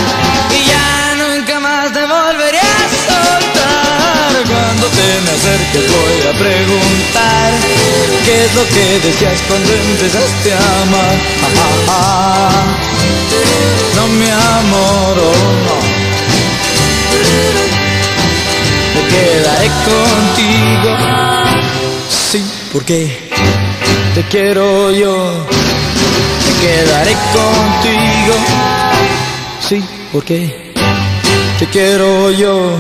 [0.56, 4.30] Y ya nunca más te volveré a soltar.
[4.52, 7.50] Cuando te me acerques voy a preguntar
[8.24, 12.50] qué es lo que decías cuando empezaste a amar Ah, ah, ah.
[13.96, 15.32] no me amoro
[15.66, 15.76] no.
[18.94, 20.92] Me quedaré contigo.
[22.30, 23.28] Sí, porque
[24.16, 25.14] te quiero yo.
[26.46, 28.34] Me quedaré contigo.
[29.60, 30.72] Sí, porque
[31.58, 32.78] te quiero yo.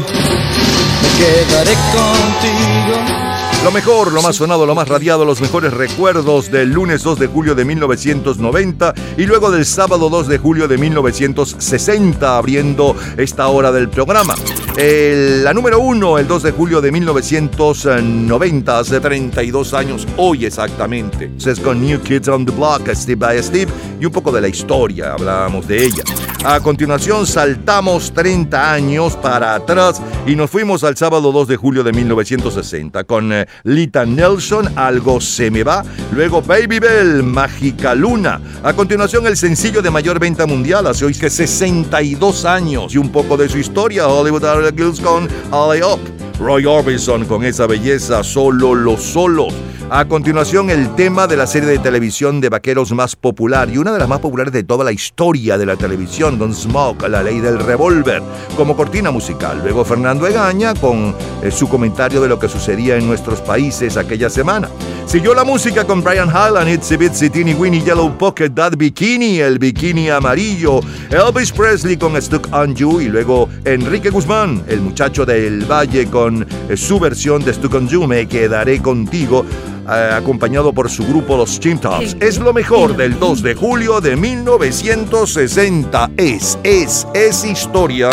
[1.02, 3.26] Me quedaré contigo.
[3.64, 7.26] Lo mejor, lo más sonado, lo más radiado, los mejores recuerdos del lunes 2 de
[7.26, 13.72] julio de 1990 y luego del sábado 2 de julio de 1960, abriendo esta hora
[13.72, 14.36] del programa.
[14.78, 21.30] La número uno, el 2 de julio de 1990, hace 32 años, hoy exactamente.
[21.46, 24.48] Es con New Kids on the Block, Steve by Steve, y un poco de la
[24.48, 26.04] historia, hablábamos de ella.
[26.44, 31.82] A continuación, saltamos 30 años para atrás y nos fuimos al sábado 2 de julio
[31.82, 35.84] de 1960 con eh, Lita Nelson, Algo se me va.
[36.12, 38.40] Luego Baby Bell, Mágica Luna.
[38.62, 43.10] A continuación, el sencillo de mayor venta mundial hace hoy que 62 años y un
[43.10, 44.06] poco de su historia.
[44.06, 44.44] Hollywood
[44.74, 46.00] Girls con Alley Up.
[46.38, 49.54] Roy Orbison con esa belleza, solo los solos.
[49.88, 53.92] A continuación, el tema de la serie de televisión de vaqueros más popular y una
[53.92, 57.38] de las más populares de toda la historia de la televisión, Don Smoke, La Ley
[57.38, 58.20] del Revólver,
[58.56, 59.60] como cortina musical.
[59.62, 64.28] Luego Fernando Egaña con eh, su comentario de lo que sucedía en nuestros países aquella
[64.28, 64.68] semana.
[65.06, 69.60] Siguió la música con Brian Hyland, Itsy Bitsy Teeny Weeny Yellow Pocket, That Bikini, el
[69.60, 70.80] bikini amarillo,
[71.10, 76.44] Elvis Presley con Stuck on You y luego Enrique Guzmán, el muchacho del Valle con
[76.68, 79.46] eh, su versión de Stuck on You, Me Quedaré Contigo,
[79.88, 82.16] eh, acompañado por su grupo Los Chimtops.
[82.20, 86.10] Es lo mejor del 2 de julio de 1960.
[86.16, 88.10] Es, es, es historia.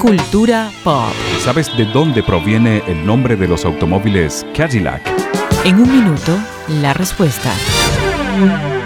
[0.00, 1.12] Cultura pop.
[1.42, 5.02] ¿Sabes de dónde proviene el nombre de los automóviles Cadillac?
[5.64, 6.36] En un minuto,
[6.68, 7.52] la respuesta.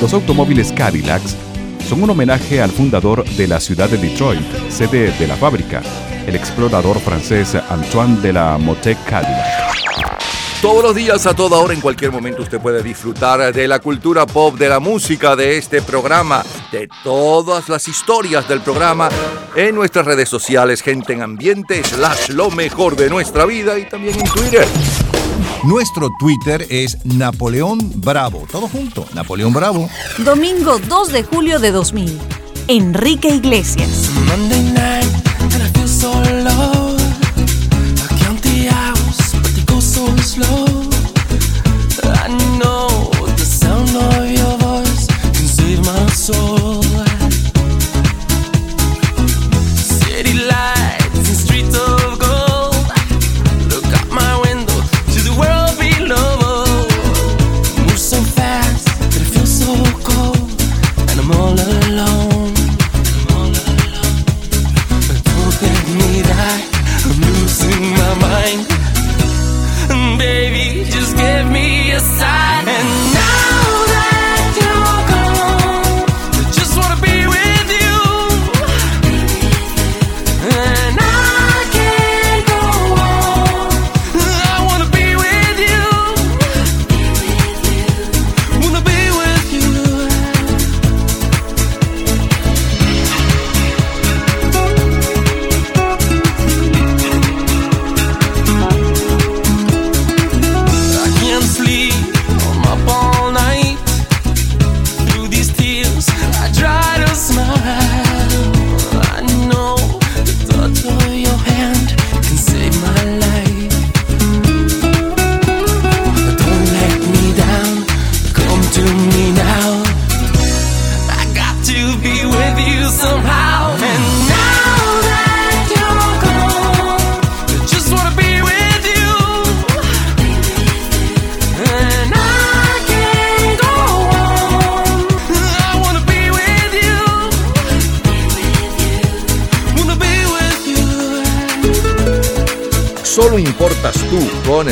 [0.00, 1.34] Los automóviles Cadillacs
[1.88, 5.82] son un homenaje al fundador de la ciudad de Detroit, sede de la fábrica,
[6.24, 9.68] el explorador francés Antoine de la Motte Cadillac.
[10.62, 14.26] Todos los días, a toda hora, en cualquier momento, usted puede disfrutar de la cultura
[14.26, 19.08] pop, de la música, de este programa, de todas las historias del programa
[19.56, 24.18] en nuestras redes sociales, gente en ambiente, slash lo mejor de nuestra vida y también
[24.18, 24.66] en Twitter.
[25.64, 28.46] Nuestro Twitter es Napoleón Bravo.
[28.50, 29.88] Todo junto, Napoleón Bravo.
[30.18, 32.18] Domingo 2 de julio de 2000.
[32.68, 34.10] Enrique Iglesias.
[34.26, 34.68] Monday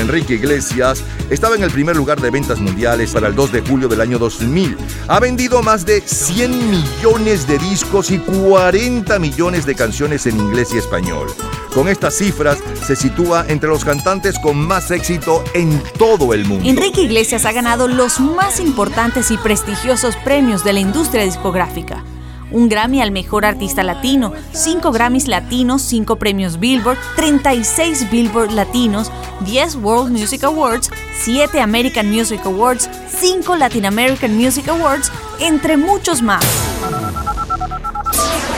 [0.06, 3.88] Enrique Iglesias estaba en el primer lugar de ventas mundiales para el 2 de julio
[3.88, 4.76] del año 2000.
[5.08, 10.72] Ha vendido más de 100 millones de discos y 40 millones de canciones en inglés
[10.72, 11.26] y español.
[11.74, 16.68] Con estas cifras se sitúa entre los cantantes con más éxito en todo el mundo.
[16.68, 22.04] Enrique Iglesias ha ganado los más importantes y prestigiosos premios de la industria discográfica.
[22.50, 29.10] Un Grammy al Mejor Artista Latino, 5 Grammys Latinos, 5 premios Billboard, 36 Billboard Latinos,
[29.40, 35.10] 10 World Music Awards, 7 American Music Awards, 5 Latin American Music Awards,
[35.40, 36.44] entre muchos más.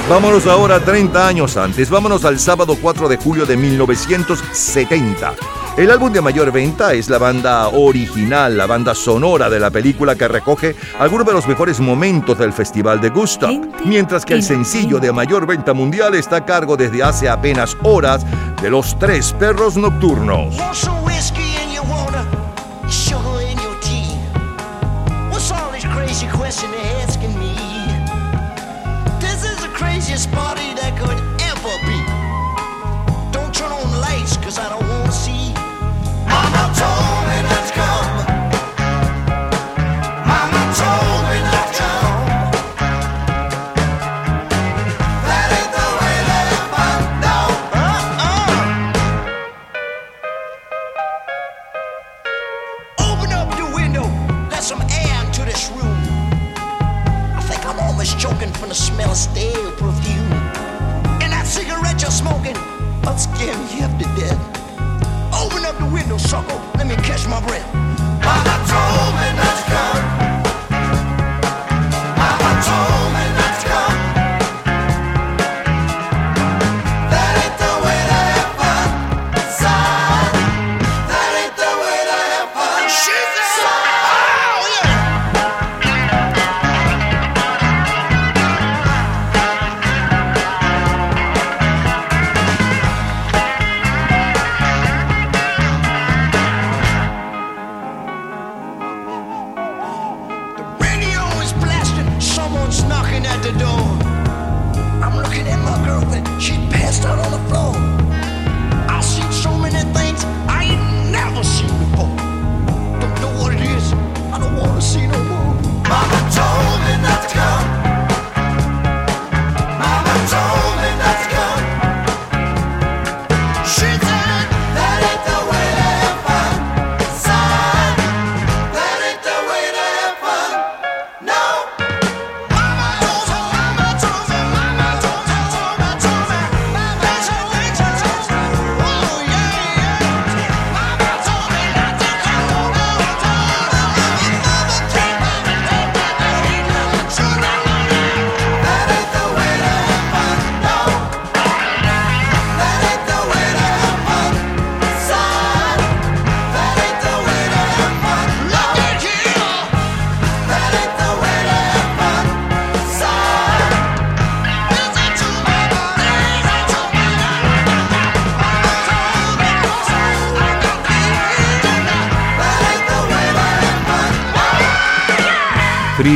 [0.09, 5.35] Vámonos ahora 30 años antes, vámonos al sábado 4 de julio de 1970.
[5.77, 10.17] El álbum de mayor venta es la banda original, la banda sonora de la película
[10.17, 13.49] que recoge algunos de los mejores momentos del Festival de Gusto,
[13.85, 18.27] mientras que el sencillo de mayor venta mundial está a cargo desde hace apenas horas
[18.61, 20.57] de los Tres Perros Nocturnos.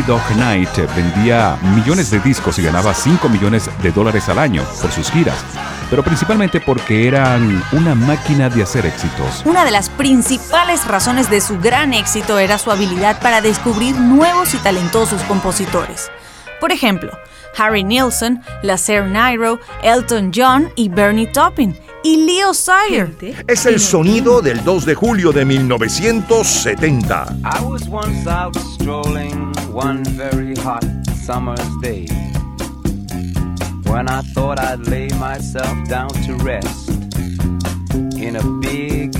[0.06, 4.90] Dog Night vendía millones de discos y ganaba 5 millones de dólares al año por
[4.90, 5.36] sus giras,
[5.90, 9.42] pero principalmente porque eran una máquina de hacer éxitos.
[9.44, 14.54] Una de las principales razones de su gran éxito era su habilidad para descubrir nuevos
[14.54, 16.10] y talentosos compositores.
[16.60, 17.10] Por ejemplo,
[17.56, 23.14] Harry Nilsson, Lacer Nairo, Elton John y Bernie Taupin, y Leo Sayer.
[23.46, 27.36] Es el sonido del 2 de julio de 1970.
[27.44, 30.84] I was once out strolling one very hot
[31.14, 32.06] summer's day
[33.84, 36.90] when I thought I'd lay myself down to rest
[38.18, 39.16] in a big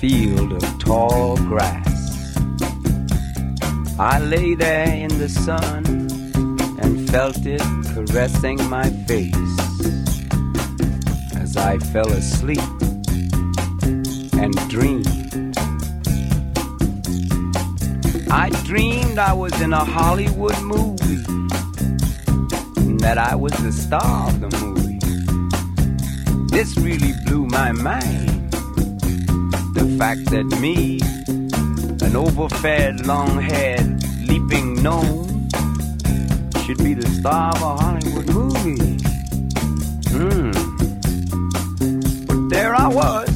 [0.00, 2.38] field of tall grass.
[3.98, 5.84] I lay there in the sun
[6.80, 7.60] and felt it
[7.92, 9.34] caressing my face
[11.36, 12.58] as I fell asleep
[14.32, 15.47] and dreamed.
[18.30, 21.24] I dreamed I was in a Hollywood movie,
[22.76, 24.98] and that I was the star of the movie.
[26.54, 28.52] This really blew my mind.
[29.72, 31.00] The fact that me,
[32.06, 35.48] an overfed, long haired, leaping gnome,
[36.64, 38.98] should be the star of a Hollywood movie.
[40.12, 40.50] Hmm.
[42.26, 43.28] But there I was.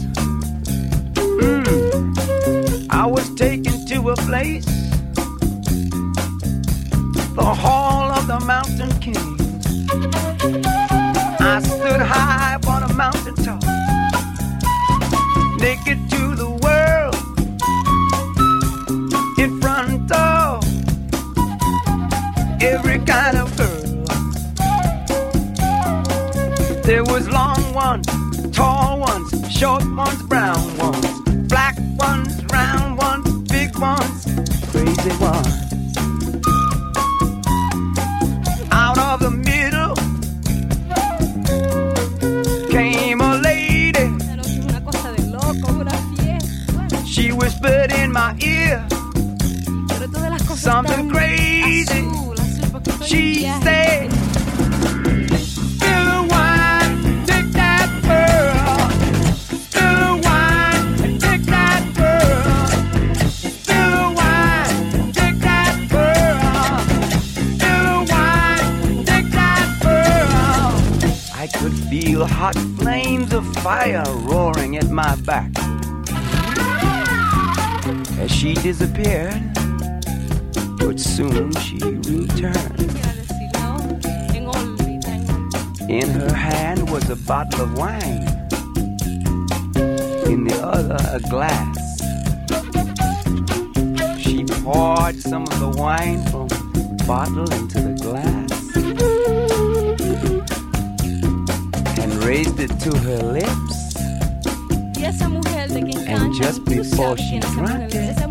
[1.17, 2.13] Hmm.
[2.91, 4.72] I was taken to a place
[7.35, 9.17] the hall of the mountain king.
[11.41, 13.63] I stood high upon a mountain top,
[15.59, 17.17] naked to the world,
[19.39, 20.63] in front of
[22.63, 24.05] every kind of girl.
[26.83, 28.07] There was long ones,
[28.53, 30.22] tall ones, short ones,
[79.03, 79.55] disappeared,
[80.79, 82.81] but soon she returned.
[85.89, 88.23] In her hand was a bottle of wine,
[90.27, 91.79] in the other, a glass.
[94.21, 98.51] She poured some of the wine from the bottle into the glass
[101.99, 103.95] and raised it to her lips.
[104.97, 108.22] Y esa mujer de que And just before she quién es esa drank it,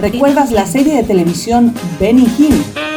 [0.00, 2.91] ¿Recuerdas la serie de televisión Benny Hill?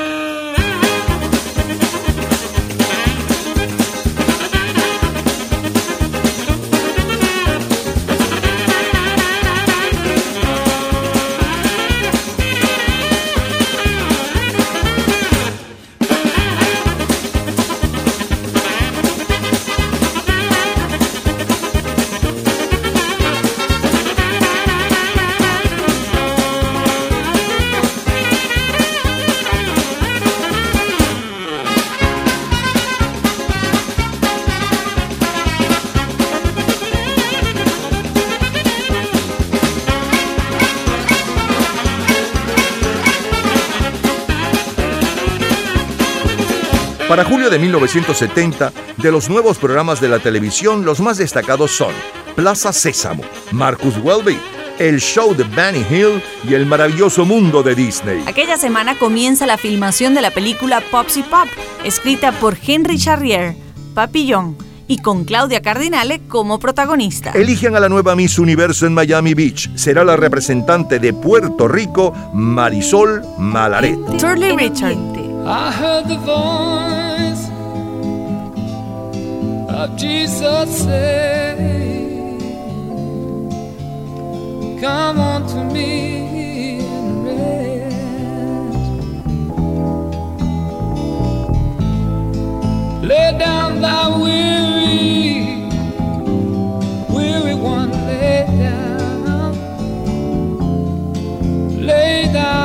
[47.50, 51.94] de 1970, de los nuevos programas de la televisión, los más destacados son
[52.36, 54.38] Plaza Sésamo, Marcus Welby,
[54.80, 58.24] el show de Benny Hill y el maravilloso mundo de Disney.
[58.26, 61.48] Aquella semana comienza la filmación de la película Popsy Pop,
[61.84, 63.56] escrita por Henry Charrier,
[63.94, 64.58] Papillon,
[64.88, 67.32] y con Claudia Cardinale como protagonista.
[67.32, 69.70] Eligen a la nueva Miss Universo en Miami Beach.
[69.76, 74.00] Será la representante de Puerto Rico, Marisol Malaret.
[74.18, 74.98] Turley Richard.
[75.48, 77.05] I heard the voice.
[79.98, 81.58] Jesus said,
[84.82, 87.96] Come unto me and rest.
[93.04, 95.70] Lay down thy weary,
[97.10, 99.54] weary one, lay down,
[101.86, 102.65] lay down.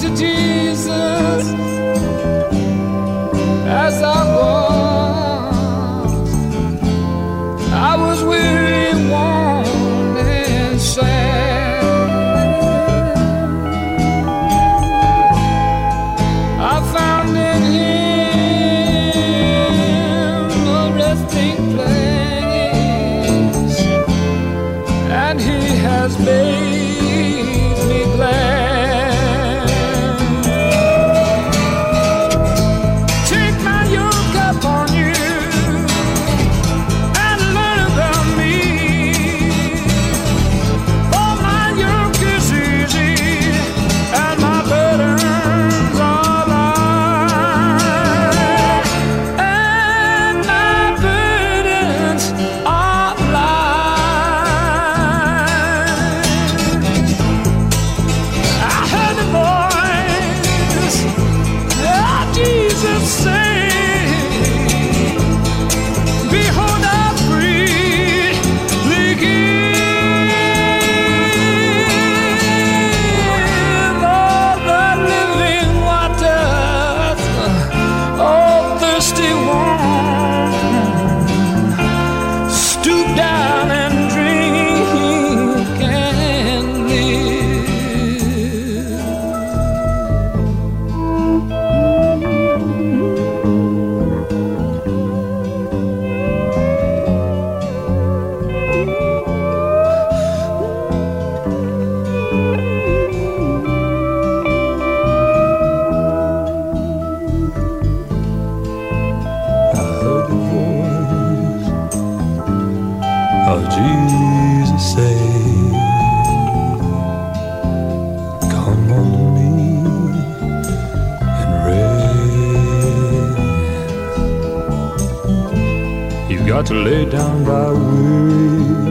[0.00, 1.44] to Jesus
[3.66, 6.12] as I was.
[7.70, 8.59] I was weary.
[126.62, 128.89] To lay down by weary.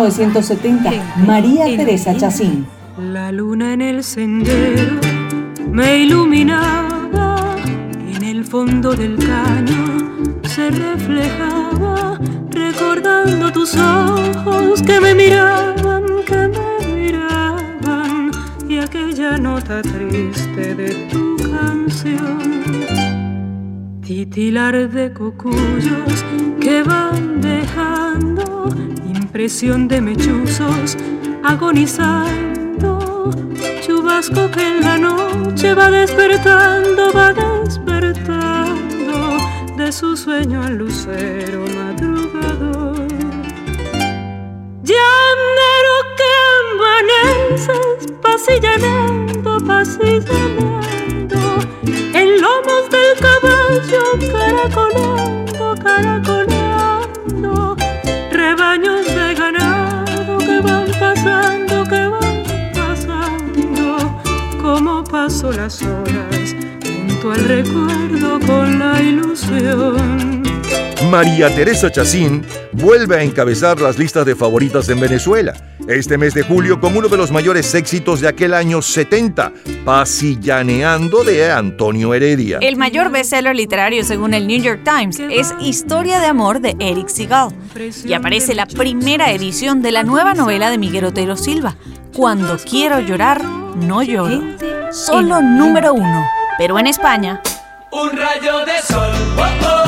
[0.00, 0.90] 1970,
[1.26, 2.66] María Teresa Chacín.
[2.96, 4.98] La luna en el sendero
[5.70, 7.56] me iluminaba,
[8.08, 12.18] en el fondo del caño se reflejaba,
[12.50, 18.30] recordando tus ojos que me miraban, que me miraban,
[18.66, 22.38] y aquella nota triste de tu canción.
[24.00, 26.24] Titilar de cocuyos
[26.58, 27.89] que van dejando
[29.30, 30.96] impresión de mechuzos
[31.44, 33.30] agonizando.
[33.80, 39.38] Chubasco que en la noche va despertando, va despertando
[39.76, 43.06] de su sueño al lucero madrugador.
[44.82, 51.40] Llanero que amaneces, pasillanando, pasillanando,
[52.14, 54.02] en lomos del caballo,
[54.32, 56.59] caracoleando, caracoleando,
[65.52, 66.54] las horas
[66.84, 70.42] junto al recuerdo con la ilusión.
[71.10, 75.54] María Teresa Chacín vuelve a encabezar las listas de favoritas en Venezuela.
[75.88, 79.52] Este mes de julio con uno de los mayores éxitos de aquel año 70,
[79.84, 82.58] Pasillaneando de Antonio Heredia.
[82.60, 87.08] El mayor bestseller literario según el New York Times es Historia de amor de Eric
[87.08, 87.48] Segal
[88.04, 91.76] y aparece la primera edición de la nueva novela de Miguel Otero Silva,
[92.14, 93.42] Cuando quiero llorar,
[93.76, 94.40] no lloro.
[94.92, 96.24] Solo número uno,
[96.58, 97.40] pero en España.
[97.90, 99.79] Un rayo de sol, oh, oh,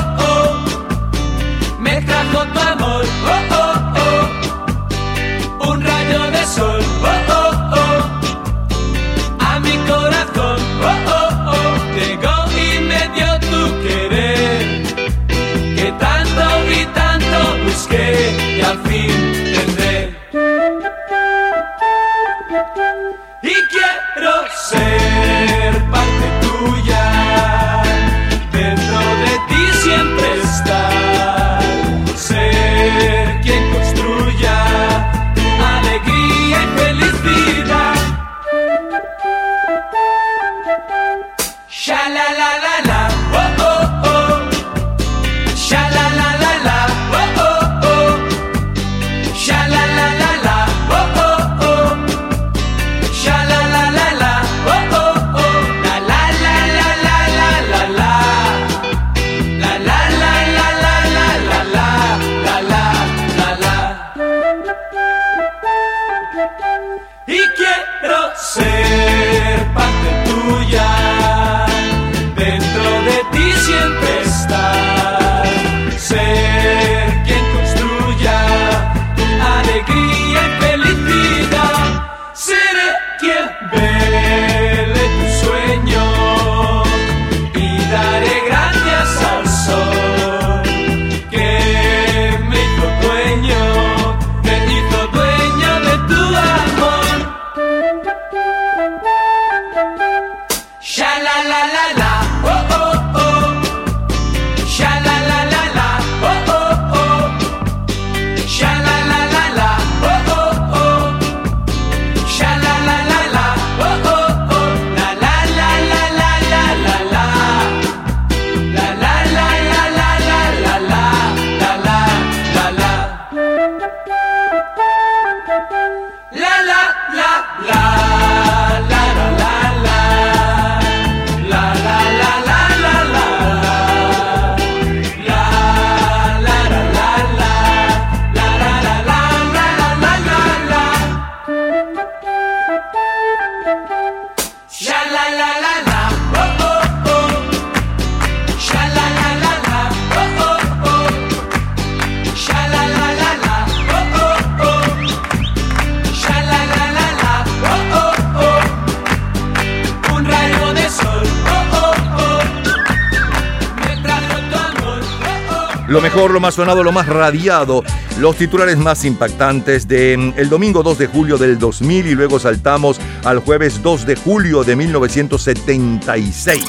[165.92, 167.84] Lo mejor, lo más sonado, lo más radiado,
[168.18, 172.38] los titulares más impactantes de mm, el domingo 2 de julio del 2000 y luego
[172.38, 176.64] saltamos al jueves 2 de julio de 1976.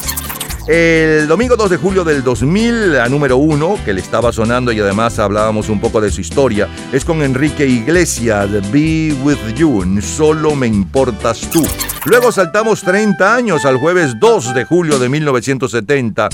[0.67, 4.81] El domingo 2 de julio del 2000, la número uno, que le estaba sonando y
[4.81, 10.53] además hablábamos un poco de su historia, es con Enrique Iglesias, Be With You, Solo
[10.53, 11.65] Me Importas Tú.
[12.03, 16.27] Luego saltamos 30 años al jueves 2 de julio de 1970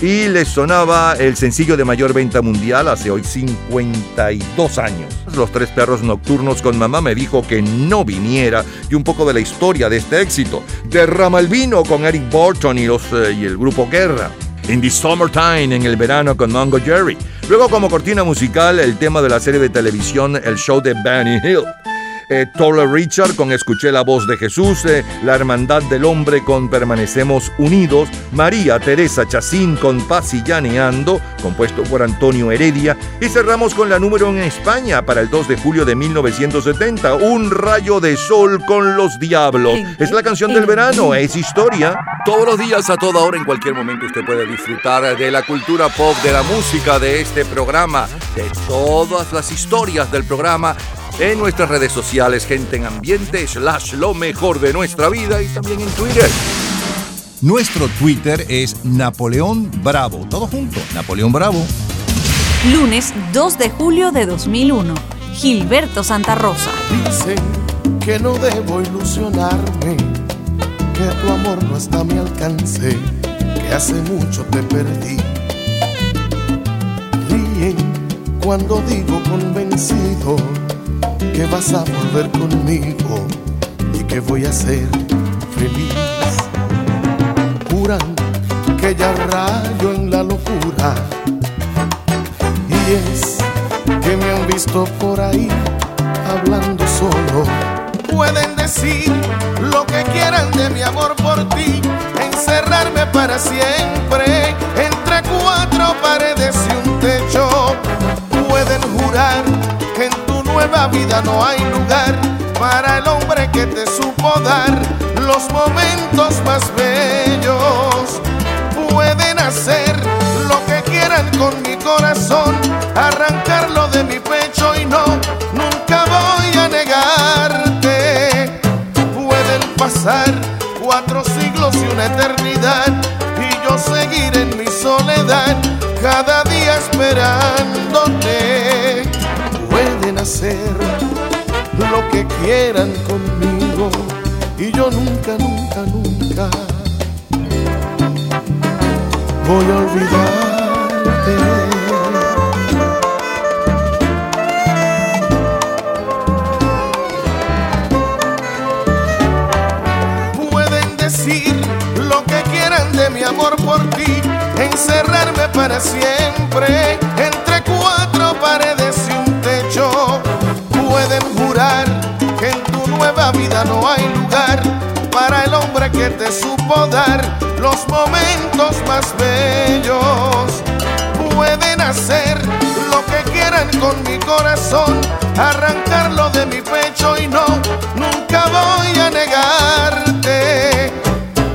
[0.00, 5.14] y les sonaba el sencillo de mayor venta mundial hace hoy 52 años.
[5.36, 9.34] Los tres perros nocturnos con mamá me dijo que no viniera y un poco de
[9.34, 10.62] la historia de este éxito.
[10.86, 14.30] Derrama el vino con Eric Burton y, los, eh, y el grupo Guerra.
[14.68, 17.18] In the Summertime, en el verano con Mongo Jerry.
[17.48, 21.38] Luego como cortina musical el tema de la serie de televisión El Show de Benny
[21.44, 21.64] Hill
[22.34, 26.68] eh, Toller Richard con Escuché la voz de Jesús, eh, La Hermandad del Hombre con
[26.68, 33.72] Permanecemos Unidos, María Teresa Chacín con Paz y Llaneando, compuesto por Antonio Heredia, y cerramos
[33.74, 38.16] con la número en España para el 2 de julio de 1970, Un rayo de
[38.16, 39.78] sol con los diablos.
[39.98, 41.96] Es la canción del verano, es historia.
[42.24, 45.88] Todos los días, a toda hora, en cualquier momento, usted puede disfrutar de la cultura
[45.88, 50.74] pop, de la música, de este programa, de todas las historias del programa
[51.18, 55.80] en nuestras redes sociales, gente en ambiente, slash lo mejor de nuestra vida y también
[55.80, 56.28] en Twitter.
[57.40, 60.26] Nuestro Twitter es Napoleón Bravo.
[60.28, 61.64] Todo junto, Napoleón Bravo.
[62.72, 64.94] Lunes 2 de julio de 2001.
[65.34, 66.70] Gilberto Santa Rosa.
[67.04, 67.36] Dicen
[68.04, 69.96] que no debo ilusionarme,
[70.94, 72.96] que tu amor no está a mi alcance,
[73.54, 75.16] que hace mucho te perdí.
[77.28, 77.76] Ríen
[78.40, 80.36] cuando digo convencido
[81.32, 83.26] que vas a volver conmigo
[83.92, 84.86] y que voy a ser
[85.56, 85.94] feliz.
[87.70, 88.14] Juran
[88.80, 90.94] que ya rayo en la locura
[92.68, 93.38] y es
[93.86, 95.48] que me han visto por ahí
[96.28, 97.44] hablando solo.
[98.10, 99.12] Pueden decir
[99.72, 101.80] lo que quieran de mi amor por ti,
[102.20, 107.48] encerrarme para siempre entre cuatro paredes y un techo.
[108.48, 109.42] Pueden jurar
[109.96, 112.14] que en tu nueva vida no hay lugar
[112.60, 114.70] para el hombre que te supo dar
[115.20, 118.22] los momentos más bellos.
[118.88, 119.96] Pueden hacer
[120.48, 122.54] lo que quieran con mi corazón,
[122.94, 125.04] arrancarlo de mi pecho y no,
[125.52, 128.60] nunca voy a negarte.
[129.12, 130.32] Pueden pasar
[130.80, 132.92] cuatro siglos y una eternidad
[133.40, 135.56] y yo seguir en mi soledad,
[136.00, 137.83] cada día esperándote.
[140.24, 140.56] Hacer
[141.78, 143.90] lo que quieran conmigo
[144.58, 146.48] y yo nunca, nunca, nunca
[149.46, 151.36] voy a olvidarte.
[160.50, 161.54] Pueden decir
[162.08, 164.22] lo que quieran de mi amor por ti,
[164.58, 168.93] encerrarme para siempre entre cuatro paredes.
[171.14, 171.84] Pueden jurar
[172.40, 174.60] que en tu nueva vida no hay lugar
[175.12, 180.62] para el hombre que te supo dar los momentos más bellos.
[181.36, 182.44] Pueden hacer
[182.90, 185.00] lo que quieran con mi corazón,
[185.38, 187.46] arrancarlo de mi pecho y no,
[187.94, 190.92] nunca voy a negarte.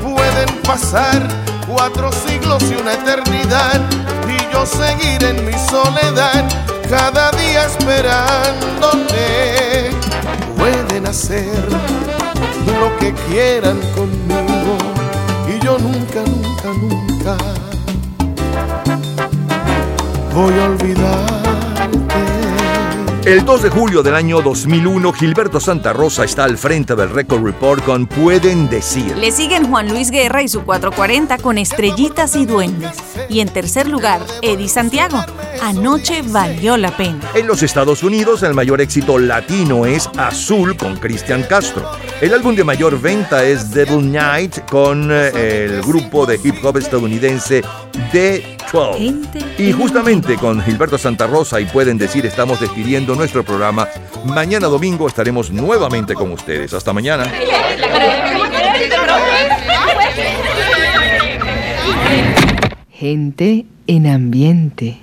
[0.02, 1.20] Pueden pasar
[1.68, 3.78] cuatro siglos y una eternidad
[4.26, 6.48] y yo seguir en mi soledad,
[6.90, 9.20] cada día esperándote.
[10.58, 11.68] Pueden hacer
[12.66, 14.76] lo que quieran conmigo
[15.48, 17.36] y yo nunca, nunca, nunca
[20.34, 21.39] voy a olvidarte.
[23.30, 27.44] El 2 de julio del año 2001, Gilberto Santa Rosa está al frente del Record
[27.44, 29.16] Report con Pueden Decir.
[29.16, 32.96] Le siguen Juan Luis Guerra y su 440 con Estrellitas y Duendes.
[33.28, 35.24] Y en tercer lugar, Eddie Santiago.
[35.62, 37.20] Anoche valió la pena.
[37.34, 41.88] En los Estados Unidos, el mayor éxito latino es Azul con Cristian Castro.
[42.20, 46.78] El álbum de mayor venta es Devil Night con eh, el grupo de hip hop
[46.78, 47.62] estadounidense
[48.12, 49.14] The 12.
[49.58, 53.88] Y justamente con Gilberto Santa Rosa y pueden decir estamos despidiendo nuestro programa.
[54.24, 56.72] Mañana domingo estaremos nuevamente con ustedes.
[56.72, 57.30] Hasta mañana.
[62.90, 64.98] Gente en ambiente.